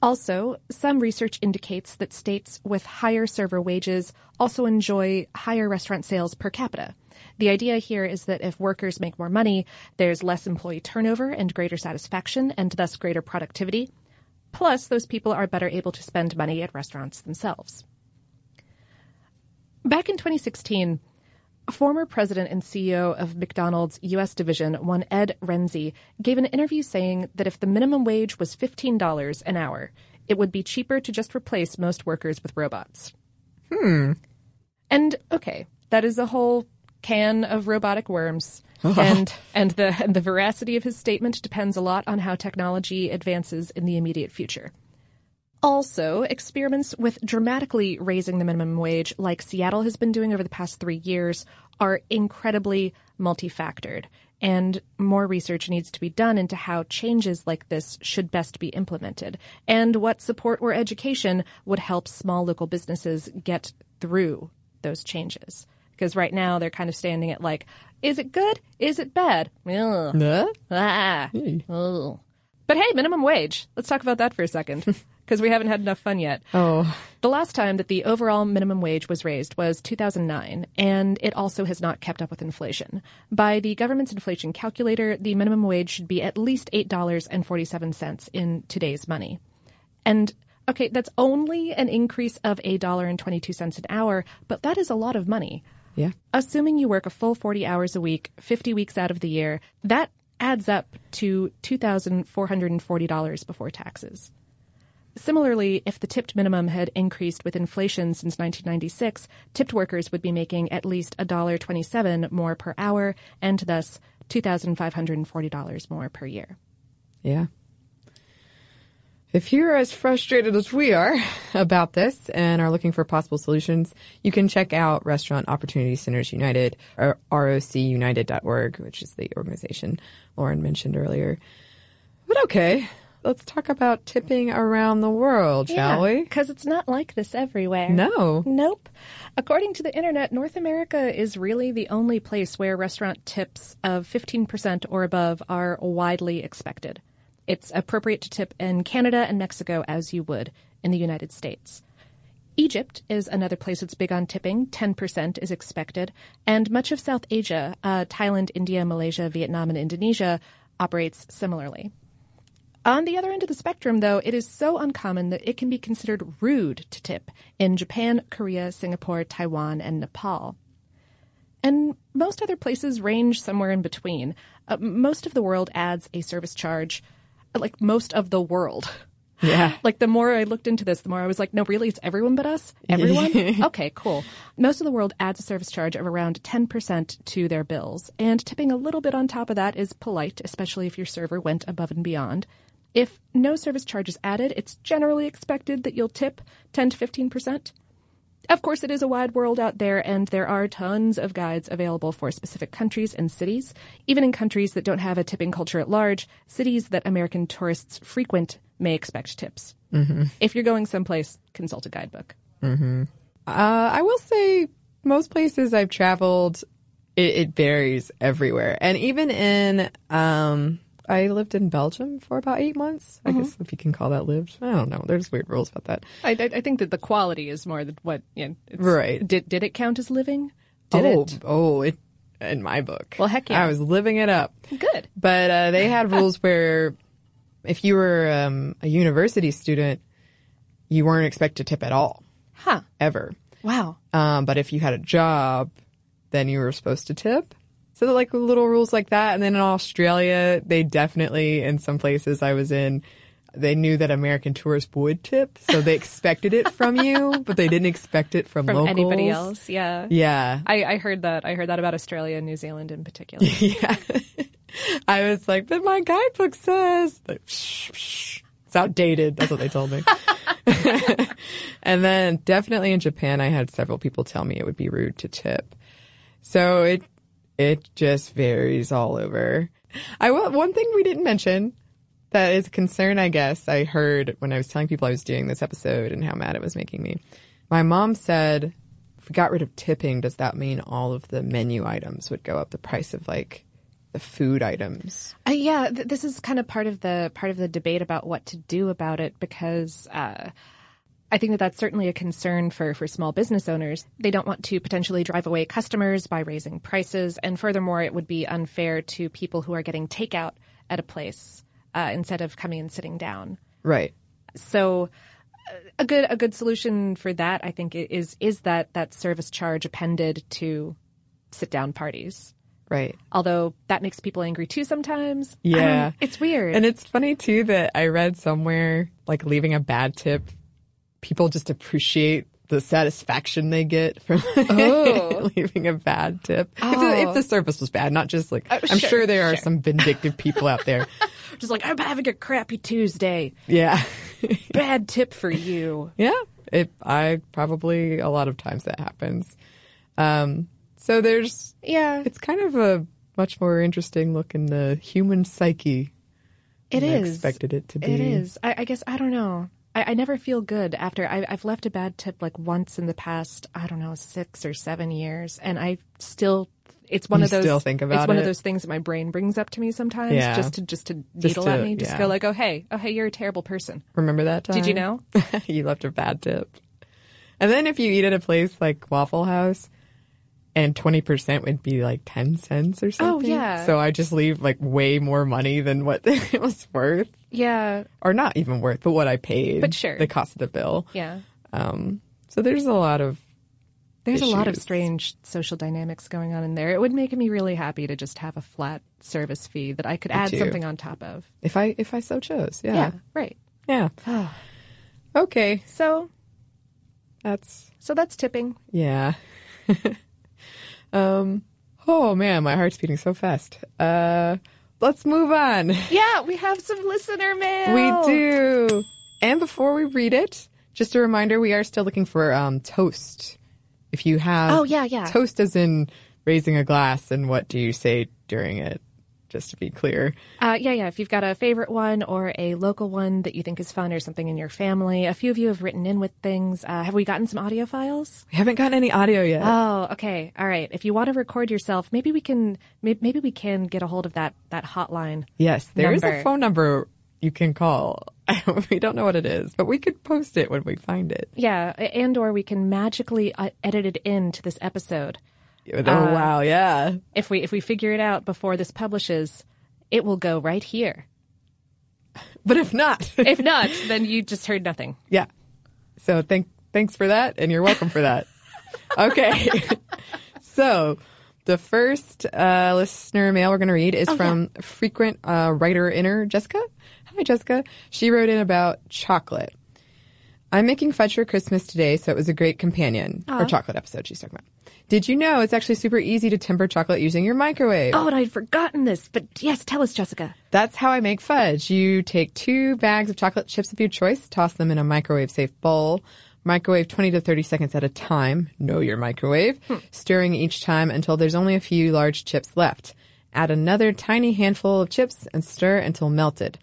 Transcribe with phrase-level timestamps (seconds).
[0.00, 6.34] Also, some research indicates that states with higher server wages also enjoy higher restaurant sales
[6.34, 6.94] per capita.
[7.38, 9.66] The idea here is that if workers make more money,
[9.96, 13.90] there's less employee turnover and greater satisfaction and thus greater productivity.
[14.52, 17.84] Plus, those people are better able to spend money at restaurants themselves.
[19.84, 21.00] Back in 2016,
[21.70, 24.34] Former president and CEO of McDonald's U.S.
[24.34, 29.42] division, one Ed Rensi, gave an interview saying that if the minimum wage was $15
[29.46, 29.92] an hour,
[30.26, 33.12] it would be cheaper to just replace most workers with robots.
[33.72, 34.12] Hmm.
[34.90, 36.66] And okay, that is a whole
[37.02, 38.62] can of robotic worms.
[38.82, 43.10] and and the and the veracity of his statement depends a lot on how technology
[43.10, 44.72] advances in the immediate future.
[45.62, 50.48] Also, experiments with dramatically raising the minimum wage, like Seattle has been doing over the
[50.48, 51.46] past three years,
[51.78, 54.06] are incredibly multifactored.
[54.40, 58.70] And more research needs to be done into how changes like this should best be
[58.70, 59.38] implemented,
[59.68, 64.50] and what support or education would help small local businesses get through
[64.82, 65.68] those changes.
[66.02, 67.64] Because right now they're kind of standing at like,
[68.02, 68.58] is it good?
[68.80, 69.52] Is it bad?
[69.64, 70.48] Ugh.
[70.68, 71.30] Ah.
[71.32, 72.18] Ugh.
[72.66, 73.68] But hey, minimum wage.
[73.76, 74.84] Let's talk about that for a second.
[75.24, 76.42] because we haven't had enough fun yet.
[76.52, 76.92] Oh.
[77.20, 81.64] The last time that the overall minimum wage was raised was 2009, and it also
[81.66, 83.00] has not kept up with inflation.
[83.30, 89.06] By the government's inflation calculator, the minimum wage should be at least $8.47 in today's
[89.06, 89.38] money.
[90.04, 90.34] And
[90.68, 95.28] okay, that's only an increase of $8.22 an hour, but that is a lot of
[95.28, 95.62] money.
[95.94, 96.10] Yeah.
[96.32, 99.60] Assuming you work a full 40 hours a week, 50 weeks out of the year,
[99.84, 104.32] that adds up to $2,440 before taxes.
[105.16, 110.32] Similarly, if the tipped minimum had increased with inflation since 1996, tipped workers would be
[110.32, 116.56] making at least $1.27 more per hour and thus $2,540 more per year.
[117.22, 117.46] Yeah.
[119.32, 121.14] If you're as frustrated as we are
[121.54, 126.34] about this and are looking for possible solutions, you can check out Restaurant Opportunity Centers
[126.34, 129.98] United or rocunited.org, which is the organization
[130.36, 131.38] Lauren mentioned earlier.
[132.28, 132.86] But okay,
[133.24, 135.76] let's talk about tipping around the world, shall
[136.06, 136.22] yeah, we?
[136.24, 137.88] Because it's not like this everywhere.
[137.88, 138.42] No.
[138.44, 138.90] Nope.
[139.38, 144.06] According to the internet, North America is really the only place where restaurant tips of
[144.06, 147.00] 15% or above are widely expected.
[147.46, 151.82] It's appropriate to tip in Canada and Mexico as you would in the United States.
[152.56, 154.66] Egypt is another place that's big on tipping.
[154.66, 156.12] 10% is expected.
[156.46, 160.38] And much of South Asia, uh, Thailand, India, Malaysia, Vietnam, and Indonesia,
[160.78, 161.92] operates similarly.
[162.84, 165.70] On the other end of the spectrum, though, it is so uncommon that it can
[165.70, 170.56] be considered rude to tip in Japan, Korea, Singapore, Taiwan, and Nepal.
[171.62, 174.34] And most other places range somewhere in between.
[174.66, 177.04] Uh, most of the world adds a service charge,
[177.54, 178.90] like most of the world.
[179.40, 179.76] Yeah.
[179.82, 182.00] like the more I looked into this, the more I was like, no, really, it's
[182.02, 182.74] everyone but us?
[182.88, 183.32] Everyone?
[183.64, 184.24] okay, cool.
[184.56, 188.10] Most of the world adds a service charge of around 10% to their bills.
[188.18, 191.40] And tipping a little bit on top of that is polite, especially if your server
[191.40, 192.46] went above and beyond.
[192.94, 196.40] If no service charge is added, it's generally expected that you'll tip
[196.72, 197.72] 10 to 15%.
[198.48, 201.68] Of course, it is a wide world out there, and there are tons of guides
[201.70, 203.72] available for specific countries and cities.
[204.06, 208.00] Even in countries that don't have a tipping culture at large, cities that American tourists
[208.02, 209.74] frequent may expect tips.
[209.92, 210.24] Mm-hmm.
[210.40, 212.34] If you're going someplace, consult a guidebook.
[212.62, 213.04] Mm-hmm.
[213.46, 213.50] Uh,
[213.92, 214.68] I will say
[215.04, 216.62] most places I've traveled,
[217.16, 218.76] it, it varies everywhere.
[218.80, 223.20] And even in, um, I lived in Belgium for about eight months.
[223.24, 223.38] I Mhm.
[223.42, 224.56] guess if you can call that lived.
[224.62, 225.04] I don't know.
[225.06, 226.04] There's weird rules about that.
[226.22, 229.26] I, I, I think that the quality is more than what, you know, it's- Right.
[229.26, 230.52] Did, did it count as living?
[230.90, 231.38] Did oh, it?
[231.44, 231.98] oh, it
[232.40, 233.16] in my book.
[233.18, 233.64] Well, heck yeah.
[233.64, 234.54] I was living it up.
[234.70, 235.08] Good.
[235.16, 236.94] But uh, they had rules where
[237.64, 240.00] if you were um, a university student,
[240.88, 242.22] you weren't expected to tip at all,
[242.52, 242.82] Huh.
[243.00, 243.32] ever.
[243.62, 243.96] Wow.
[244.12, 245.70] Um, but if you had a job,
[246.30, 247.54] then you were supposed to tip.
[247.94, 249.34] So like little rules like that.
[249.34, 253.02] And then in Australia, they definitely, in some places I was in,
[253.54, 255.58] they knew that American tourists would tip.
[255.58, 258.90] So they expected it from you, but they didn't expect it from, From locals.
[258.90, 260.06] anybody else, yeah.
[260.08, 260.60] Yeah.
[260.66, 261.44] I, I heard that.
[261.44, 263.46] I heard that about Australia and New Zealand in particular.
[263.58, 263.96] yeah.
[265.08, 268.40] I was like, but my guidebook says, like, shh, shh.
[268.66, 269.36] it's outdated.
[269.36, 270.02] That's what they told me.
[271.82, 275.18] and then definitely in Japan, I had several people tell me it would be rude
[275.18, 275.74] to tip.
[276.40, 277.02] So it,
[277.58, 279.70] it just varies all over.
[280.20, 281.74] I one thing we didn't mention
[282.30, 285.24] that is a concern, I guess, I heard when I was telling people I was
[285.24, 287.20] doing this episode and how mad it was making me.
[287.70, 288.72] My mom said,
[289.18, 292.42] if we got rid of tipping, does that mean all of the menu items would
[292.42, 292.70] go up?
[292.70, 293.64] The price of like
[294.12, 295.34] the food items?
[295.46, 298.26] Uh, yeah, th- this is kind of part of the part of the debate about
[298.26, 300.50] what to do about it because uh,
[301.32, 304.04] I think that that's certainly a concern for for small business owners.
[304.20, 308.26] They don't want to potentially drive away customers by raising prices, and furthermore, it would
[308.26, 310.52] be unfair to people who are getting takeout
[310.90, 311.64] at a place
[311.94, 313.56] uh, instead of coming and sitting down.
[313.82, 314.12] Right.
[314.56, 315.08] So
[315.70, 319.50] uh, a good a good solution for that, I think, is is that that service
[319.50, 320.94] charge appended to
[321.50, 322.52] sit down parties.
[322.90, 323.16] Right.
[323.32, 325.56] Although that makes people angry too sometimes.
[325.62, 326.12] Yeah.
[326.20, 326.76] it's weird.
[326.76, 330.42] And it's funny too that I read somewhere like leaving a bad tip,
[331.22, 335.50] people just appreciate the satisfaction they get from Oh.
[335.56, 336.70] leaving a bad tip.
[336.76, 337.28] If, the, Oh.
[337.28, 339.62] if the service was bad, not just like, Oh, I'm sure, sure there are sure.
[339.62, 341.06] some vindictive people out there.
[341.58, 343.52] Just like I'm having a crappy Tuesday.
[343.66, 344.02] Yeah.
[344.72, 346.10] Bad tip for you.
[346.16, 346.32] Yeah,
[346.72, 346.90] it.
[347.02, 349.54] I probably a lot of times that happens.
[350.16, 353.06] Um, so there's Yeah, it's kind of a
[353.36, 356.14] much more interesting look in the human psyche.
[356.90, 358.06] it than I expected it to be.
[358.12, 358.56] It is.
[358.62, 359.68] I, I guess I don't know.
[359.94, 363.06] I, I never feel good after I, I've left a bad tip like once in
[363.06, 363.66] the past.
[363.74, 366.68] I don't know six or seven years, and I still.
[367.08, 367.62] It's one You of those.
[367.64, 369.90] still think about It's one of those things that my brain brings up to me
[369.92, 370.56] sometimes, Yeah.
[370.56, 372.18] just to just to Just needle to- at me, just yeah.
[372.18, 374.76] go like, "Oh hey, oh hey, you're a terrible person." Remember that time?
[374.76, 375.20] Did you know?
[375.66, 376.74] you left a bad tip.
[377.60, 379.90] And then if you eat at a place like Waffle House,
[380.74, 383.52] and twenty percent would be like ten cents or oh, something.
[383.52, 383.84] Oh, yeah.
[383.84, 388.32] So I just leave like way more money than what it was worth, Yeah, or
[388.34, 389.80] not even worth, but what I paid.
[389.82, 390.18] But sure.
[390.18, 391.06] the cost of the bill.
[391.12, 391.40] yeah.
[391.72, 393.38] Um, so there's a lot of
[394.24, 396.90] There's a lot of strange social dynamics going on in there.
[396.92, 400.16] It would make me really happy to just have a flat service fee that I
[400.16, 400.58] could Me add too.
[400.58, 401.44] something on top of.
[401.62, 402.80] if I if I so chose.
[402.84, 403.56] Yeah, right.
[403.88, 404.08] yeah.
[405.34, 406.28] Okay, So,
[407.42, 408.76] that's so that's tipping.
[408.90, 409.32] yeah.
[411.12, 411.62] um.
[412.06, 413.78] Oh man, my heart's beating so fast.
[413.98, 414.56] Uh,
[415.02, 415.90] let's move on.
[416.10, 417.94] Yeah, we have some listener mail.
[418.26, 419.04] We do.
[419.42, 423.58] And before we read it, just a reminder, we are still looking for um, toast.
[424.12, 425.26] If you have Oh, yeah, yeah.
[425.26, 426.08] toast as in
[426.44, 429.00] raising a glass and what do you say during it?
[429.52, 430.34] Just to be clear.
[430.60, 431.08] Uh, yeah, yeah.
[431.08, 434.10] If you've got a favorite one or a local one that you think is fun
[434.10, 436.86] or something in your family, a few of you have written in with things.
[436.88, 438.46] Uh, have we gotten some audio files?
[438.50, 439.60] We haven't gotten any audio yet.
[439.62, 440.54] Oh, okay.
[440.58, 440.88] All right.
[440.90, 442.78] If you want to record yourself, maybe we can.
[443.02, 445.44] Maybe we can get a hold of that that hotline.
[445.58, 447.08] yes, there is a phone number
[447.42, 448.22] you can call.
[448.90, 451.50] we don't know what it is, but we could post it when we find it.
[451.54, 455.36] Yeah, and or we can magically uh, edit it into this episode.
[455.92, 457.16] Oh wow, yeah.
[457.34, 459.64] If we if we figure it out before this publishes,
[460.10, 461.26] it will go right here.
[462.64, 465.16] But if not, If not, then you just heard nothing.
[465.28, 465.46] Yeah.
[466.18, 468.46] So thank thanks for that, and you're welcome for that.
[469.16, 469.70] Okay.
[470.60, 471.16] so
[471.64, 476.44] the first uh, listener mail we're going to read is from frequent uh, writer inner
[476.44, 476.80] Jessica.
[477.24, 477.84] Hi, Jessica.
[478.10, 479.74] She wrote in about chocolate.
[480.72, 483.44] I'm making fudge for Christmas today, so it was a great companion.
[483.48, 484.94] Or chocolate episode she's talking about.
[485.08, 488.14] Did you know it's actually super easy to temper chocolate using your microwave?
[488.14, 490.54] Oh, and I'd forgotten this, but yes, tell us, Jessica.
[490.70, 491.90] That's how I make fudge.
[491.90, 495.50] You take two bags of chocolate chips of your choice, toss them in a microwave
[495.50, 496.22] safe bowl,
[496.64, 498.70] Microwave 20 to 30 seconds at a time.
[498.78, 499.80] Know your microwave.
[499.88, 499.96] Hmm.
[500.12, 503.14] Stirring each time until there's only a few large chips left.
[503.52, 506.78] Add another tiny handful of chips and stir until melted.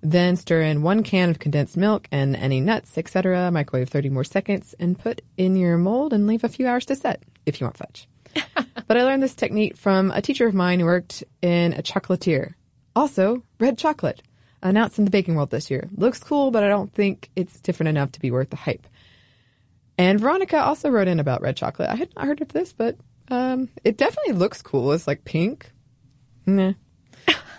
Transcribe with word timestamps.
Then 0.00 0.36
stir 0.36 0.62
in 0.62 0.82
one 0.82 1.02
can 1.02 1.30
of 1.30 1.38
condensed 1.38 1.76
milk 1.76 2.08
and 2.12 2.36
any 2.36 2.60
nuts, 2.60 2.96
etc. 2.96 3.50
Microwave 3.50 3.88
30 3.88 4.10
more 4.10 4.24
seconds 4.24 4.74
and 4.78 4.98
put 4.98 5.22
in 5.36 5.56
your 5.56 5.76
mold 5.76 6.12
and 6.12 6.26
leave 6.26 6.44
a 6.44 6.48
few 6.48 6.66
hours 6.66 6.86
to 6.86 6.96
set 6.96 7.22
if 7.46 7.60
you 7.60 7.66
want 7.66 7.76
fudge. 7.76 8.08
but 8.86 8.96
I 8.96 9.02
learned 9.02 9.22
this 9.22 9.34
technique 9.34 9.76
from 9.76 10.10
a 10.12 10.22
teacher 10.22 10.46
of 10.46 10.54
mine 10.54 10.80
who 10.80 10.86
worked 10.86 11.24
in 11.42 11.72
a 11.72 11.82
chocolatier. 11.82 12.54
Also, 12.94 13.42
red 13.58 13.78
chocolate, 13.78 14.22
announced 14.62 14.98
in 14.98 15.04
the 15.04 15.10
baking 15.10 15.34
world 15.34 15.50
this 15.50 15.70
year. 15.70 15.88
Looks 15.96 16.18
cool, 16.18 16.50
but 16.50 16.62
I 16.62 16.68
don't 16.68 16.92
think 16.92 17.30
it's 17.34 17.60
different 17.60 17.88
enough 17.88 18.12
to 18.12 18.20
be 18.20 18.30
worth 18.30 18.50
the 18.50 18.56
hype. 18.56 18.86
And 19.96 20.20
Veronica 20.20 20.62
also 20.62 20.90
wrote 20.90 21.08
in 21.08 21.18
about 21.18 21.42
red 21.42 21.56
chocolate. 21.56 21.90
I 21.90 21.96
had 21.96 22.14
not 22.14 22.26
heard 22.26 22.40
of 22.40 22.48
this, 22.48 22.72
but 22.72 22.96
um, 23.28 23.68
it 23.84 23.96
definitely 23.96 24.34
looks 24.34 24.62
cool. 24.62 24.92
It's 24.92 25.06
like 25.06 25.24
pink. 25.24 25.70
Nah. 26.46 26.74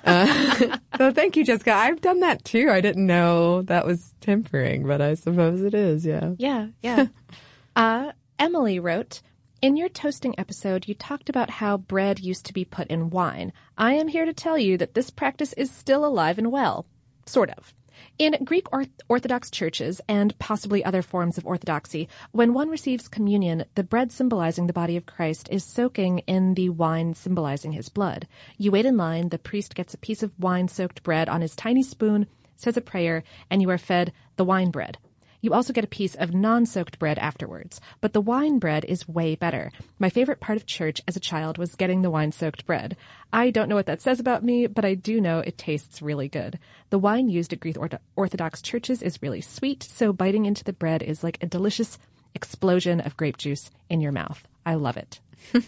Uh, 0.03 0.77
so 0.97 1.11
thank 1.11 1.35
you, 1.35 1.43
Jessica. 1.43 1.73
I've 1.73 2.01
done 2.01 2.19
that 2.21 2.43
too. 2.45 2.69
I 2.69 2.81
didn't 2.81 3.05
know 3.05 3.61
that 3.63 3.85
was 3.85 4.13
tempering, 4.21 4.85
but 4.85 5.01
I 5.01 5.13
suppose 5.15 5.61
it 5.61 5.73
is. 5.73 6.05
Yeah. 6.05 6.33
Yeah, 6.37 6.67
yeah. 6.81 7.07
uh, 7.75 8.11
Emily 8.37 8.79
wrote, 8.79 9.21
in 9.61 9.75
your 9.75 9.89
toasting 9.89 10.35
episode, 10.37 10.87
you 10.87 10.93
talked 10.93 11.29
about 11.29 11.49
how 11.49 11.77
bread 11.77 12.19
used 12.19 12.45
to 12.45 12.53
be 12.53 12.63
put 12.63 12.87
in 12.87 13.09
wine. 13.09 13.51
I 13.77 13.93
am 13.93 14.07
here 14.07 14.25
to 14.25 14.33
tell 14.33 14.57
you 14.57 14.77
that 14.77 14.93
this 14.93 15.09
practice 15.09 15.53
is 15.53 15.69
still 15.69 16.05
alive 16.05 16.37
and 16.37 16.51
well. 16.51 16.85
Sort 17.25 17.49
of. 17.51 17.73
In 18.17 18.43
Greek 18.43 18.67
Orthodox 19.07 19.49
churches 19.49 20.01
and 20.07 20.37
possibly 20.39 20.83
other 20.83 21.01
forms 21.01 21.37
of 21.37 21.45
Orthodoxy, 21.45 22.09
when 22.31 22.53
one 22.53 22.69
receives 22.69 23.07
communion, 23.07 23.65
the 23.75 23.83
bread 23.83 24.11
symbolizing 24.11 24.67
the 24.67 24.73
body 24.73 24.97
of 24.97 25.05
Christ 25.05 25.47
is 25.51 25.63
soaking 25.63 26.19
in 26.19 26.53
the 26.53 26.69
wine 26.69 27.13
symbolizing 27.13 27.71
his 27.71 27.89
blood. 27.89 28.27
You 28.57 28.71
wait 28.71 28.85
in 28.85 28.97
line, 28.97 29.29
the 29.29 29.39
priest 29.39 29.75
gets 29.75 29.93
a 29.93 29.97
piece 29.97 30.23
of 30.23 30.37
wine 30.39 30.67
soaked 30.67 31.03
bread 31.03 31.29
on 31.29 31.41
his 31.41 31.55
tiny 31.55 31.83
spoon, 31.83 32.27
says 32.55 32.77
a 32.77 32.81
prayer, 32.81 33.23
and 33.49 33.61
you 33.61 33.69
are 33.69 33.77
fed 33.77 34.11
the 34.35 34.45
wine 34.45 34.71
bread. 34.71 34.97
You 35.41 35.53
also 35.53 35.73
get 35.73 35.83
a 35.83 35.87
piece 35.87 36.15
of 36.15 36.33
non 36.33 36.65
soaked 36.65 36.99
bread 36.99 37.17
afterwards, 37.17 37.79
but 38.01 38.13
the 38.13 38.21
wine 38.21 38.59
bread 38.59 38.85
is 38.85 39.07
way 39.07 39.35
better. 39.35 39.71
My 39.97 40.09
favorite 40.09 40.39
part 40.39 40.57
of 40.57 40.65
church 40.65 41.01
as 41.07 41.15
a 41.15 41.21
child 41.21 41.57
was 41.57 41.75
getting 41.75 42.01
the 42.01 42.09
wine 42.09 42.31
soaked 42.31 42.65
bread. 42.65 42.97
I 43.31 43.49
don't 43.49 43.69
know 43.69 43.75
what 43.75 43.85
that 43.85 44.01
says 44.01 44.19
about 44.19 44.43
me, 44.43 44.67
but 44.67 44.85
I 44.85 44.95
do 44.95 45.21
know 45.21 45.39
it 45.39 45.57
tastes 45.57 46.01
really 46.01 46.27
good. 46.27 46.59
The 46.89 46.99
wine 46.99 47.29
used 47.29 47.53
at 47.53 47.59
Greek 47.59 47.77
Orthodox 48.15 48.61
churches 48.61 49.01
is 49.01 49.21
really 49.21 49.41
sweet, 49.41 49.83
so 49.83 50.11
biting 50.11 50.45
into 50.45 50.63
the 50.63 50.73
bread 50.73 51.01
is 51.01 51.23
like 51.23 51.37
a 51.41 51.47
delicious 51.47 51.97
explosion 52.35 52.99
of 52.99 53.17
grape 53.17 53.37
juice 53.37 53.69
in 53.89 54.01
your 54.01 54.11
mouth. 54.11 54.47
I 54.65 54.75
love 54.75 54.97
it. 54.97 55.19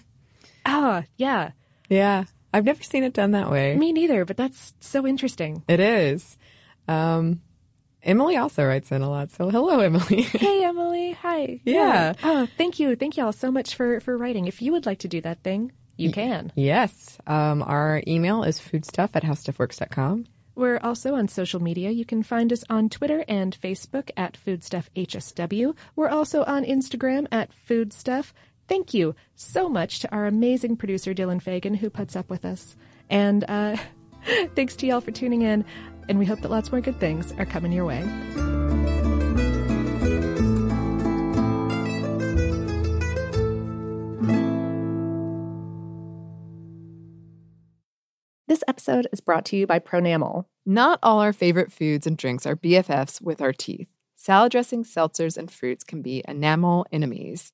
Ah, 0.65 1.05
yeah. 1.17 1.51
Yeah. 1.89 2.25
I've 2.53 2.65
never 2.65 2.83
seen 2.83 3.03
it 3.03 3.13
done 3.13 3.31
that 3.31 3.49
way. 3.49 3.75
Me 3.75 3.91
neither, 3.91 4.25
but 4.25 4.37
that's 4.37 4.73
so 4.79 5.07
interesting. 5.07 5.63
It 5.67 5.79
is. 5.79 6.37
Um, 6.87 7.41
Emily 8.03 8.35
also 8.37 8.65
writes 8.65 8.91
in 8.91 9.01
a 9.01 9.09
lot. 9.09 9.31
So 9.31 9.49
hello, 9.49 9.79
Emily. 9.79 10.21
hey, 10.23 10.63
Emily. 10.63 11.11
Hi. 11.21 11.59
Yeah. 11.65 12.13
Oh, 12.23 12.47
thank 12.57 12.79
you. 12.79 12.95
Thank 12.95 13.17
you 13.17 13.25
all 13.25 13.33
so 13.33 13.51
much 13.51 13.75
for, 13.75 13.99
for 13.99 14.17
writing. 14.17 14.47
If 14.47 14.61
you 14.61 14.71
would 14.71 14.85
like 14.85 14.99
to 14.99 15.07
do 15.07 15.21
that 15.21 15.43
thing, 15.43 15.71
you 15.97 16.11
can. 16.11 16.51
Yes. 16.55 17.19
Um, 17.27 17.61
our 17.61 18.01
email 18.07 18.43
is 18.43 18.59
foodstuff 18.59 19.15
at 19.15 19.23
howstuffworks.com. 19.23 20.25
We're 20.55 20.79
also 20.79 21.15
on 21.15 21.27
social 21.27 21.61
media. 21.61 21.91
You 21.91 22.05
can 22.05 22.23
find 22.23 22.51
us 22.51 22.63
on 22.69 22.89
Twitter 22.89 23.23
and 23.27 23.57
Facebook 23.59 24.09
at 24.17 24.37
FoodstuffHSW. 24.45 25.75
We're 25.95 26.09
also 26.09 26.43
on 26.43 26.65
Instagram 26.65 27.27
at 27.31 27.53
Foodstuff. 27.53 28.33
Thank 28.67 28.93
you 28.93 29.15
so 29.35 29.69
much 29.69 29.99
to 29.99 30.11
our 30.11 30.25
amazing 30.25 30.77
producer, 30.77 31.13
Dylan 31.13 31.41
Fagan, 31.41 31.75
who 31.75 31.89
puts 31.89 32.15
up 32.15 32.29
with 32.29 32.45
us. 32.45 32.75
And 33.09 33.45
uh, 33.47 33.77
thanks 34.55 34.75
to 34.77 34.87
y'all 34.87 35.01
for 35.01 35.11
tuning 35.11 35.41
in 35.41 35.65
and 36.11 36.19
we 36.19 36.25
hope 36.25 36.41
that 36.41 36.51
lots 36.51 36.73
more 36.73 36.81
good 36.81 36.99
things 36.99 37.31
are 37.37 37.45
coming 37.45 37.71
your 37.71 37.85
way. 37.85 38.01
This 48.45 48.61
episode 48.67 49.07
is 49.13 49.21
brought 49.21 49.45
to 49.45 49.55
you 49.55 49.65
by 49.65 49.79
Pronamel. 49.79 50.47
Not 50.65 50.99
all 51.01 51.21
our 51.21 51.31
favorite 51.31 51.71
foods 51.71 52.05
and 52.05 52.17
drinks 52.17 52.45
are 52.45 52.57
BFFs 52.57 53.21
with 53.21 53.41
our 53.41 53.53
teeth. 53.53 53.87
Salad 54.17 54.51
dressings, 54.51 54.93
seltzers, 54.93 55.37
and 55.37 55.49
fruits 55.49 55.85
can 55.85 56.01
be 56.01 56.25
enamel 56.27 56.85
enemies. 56.91 57.53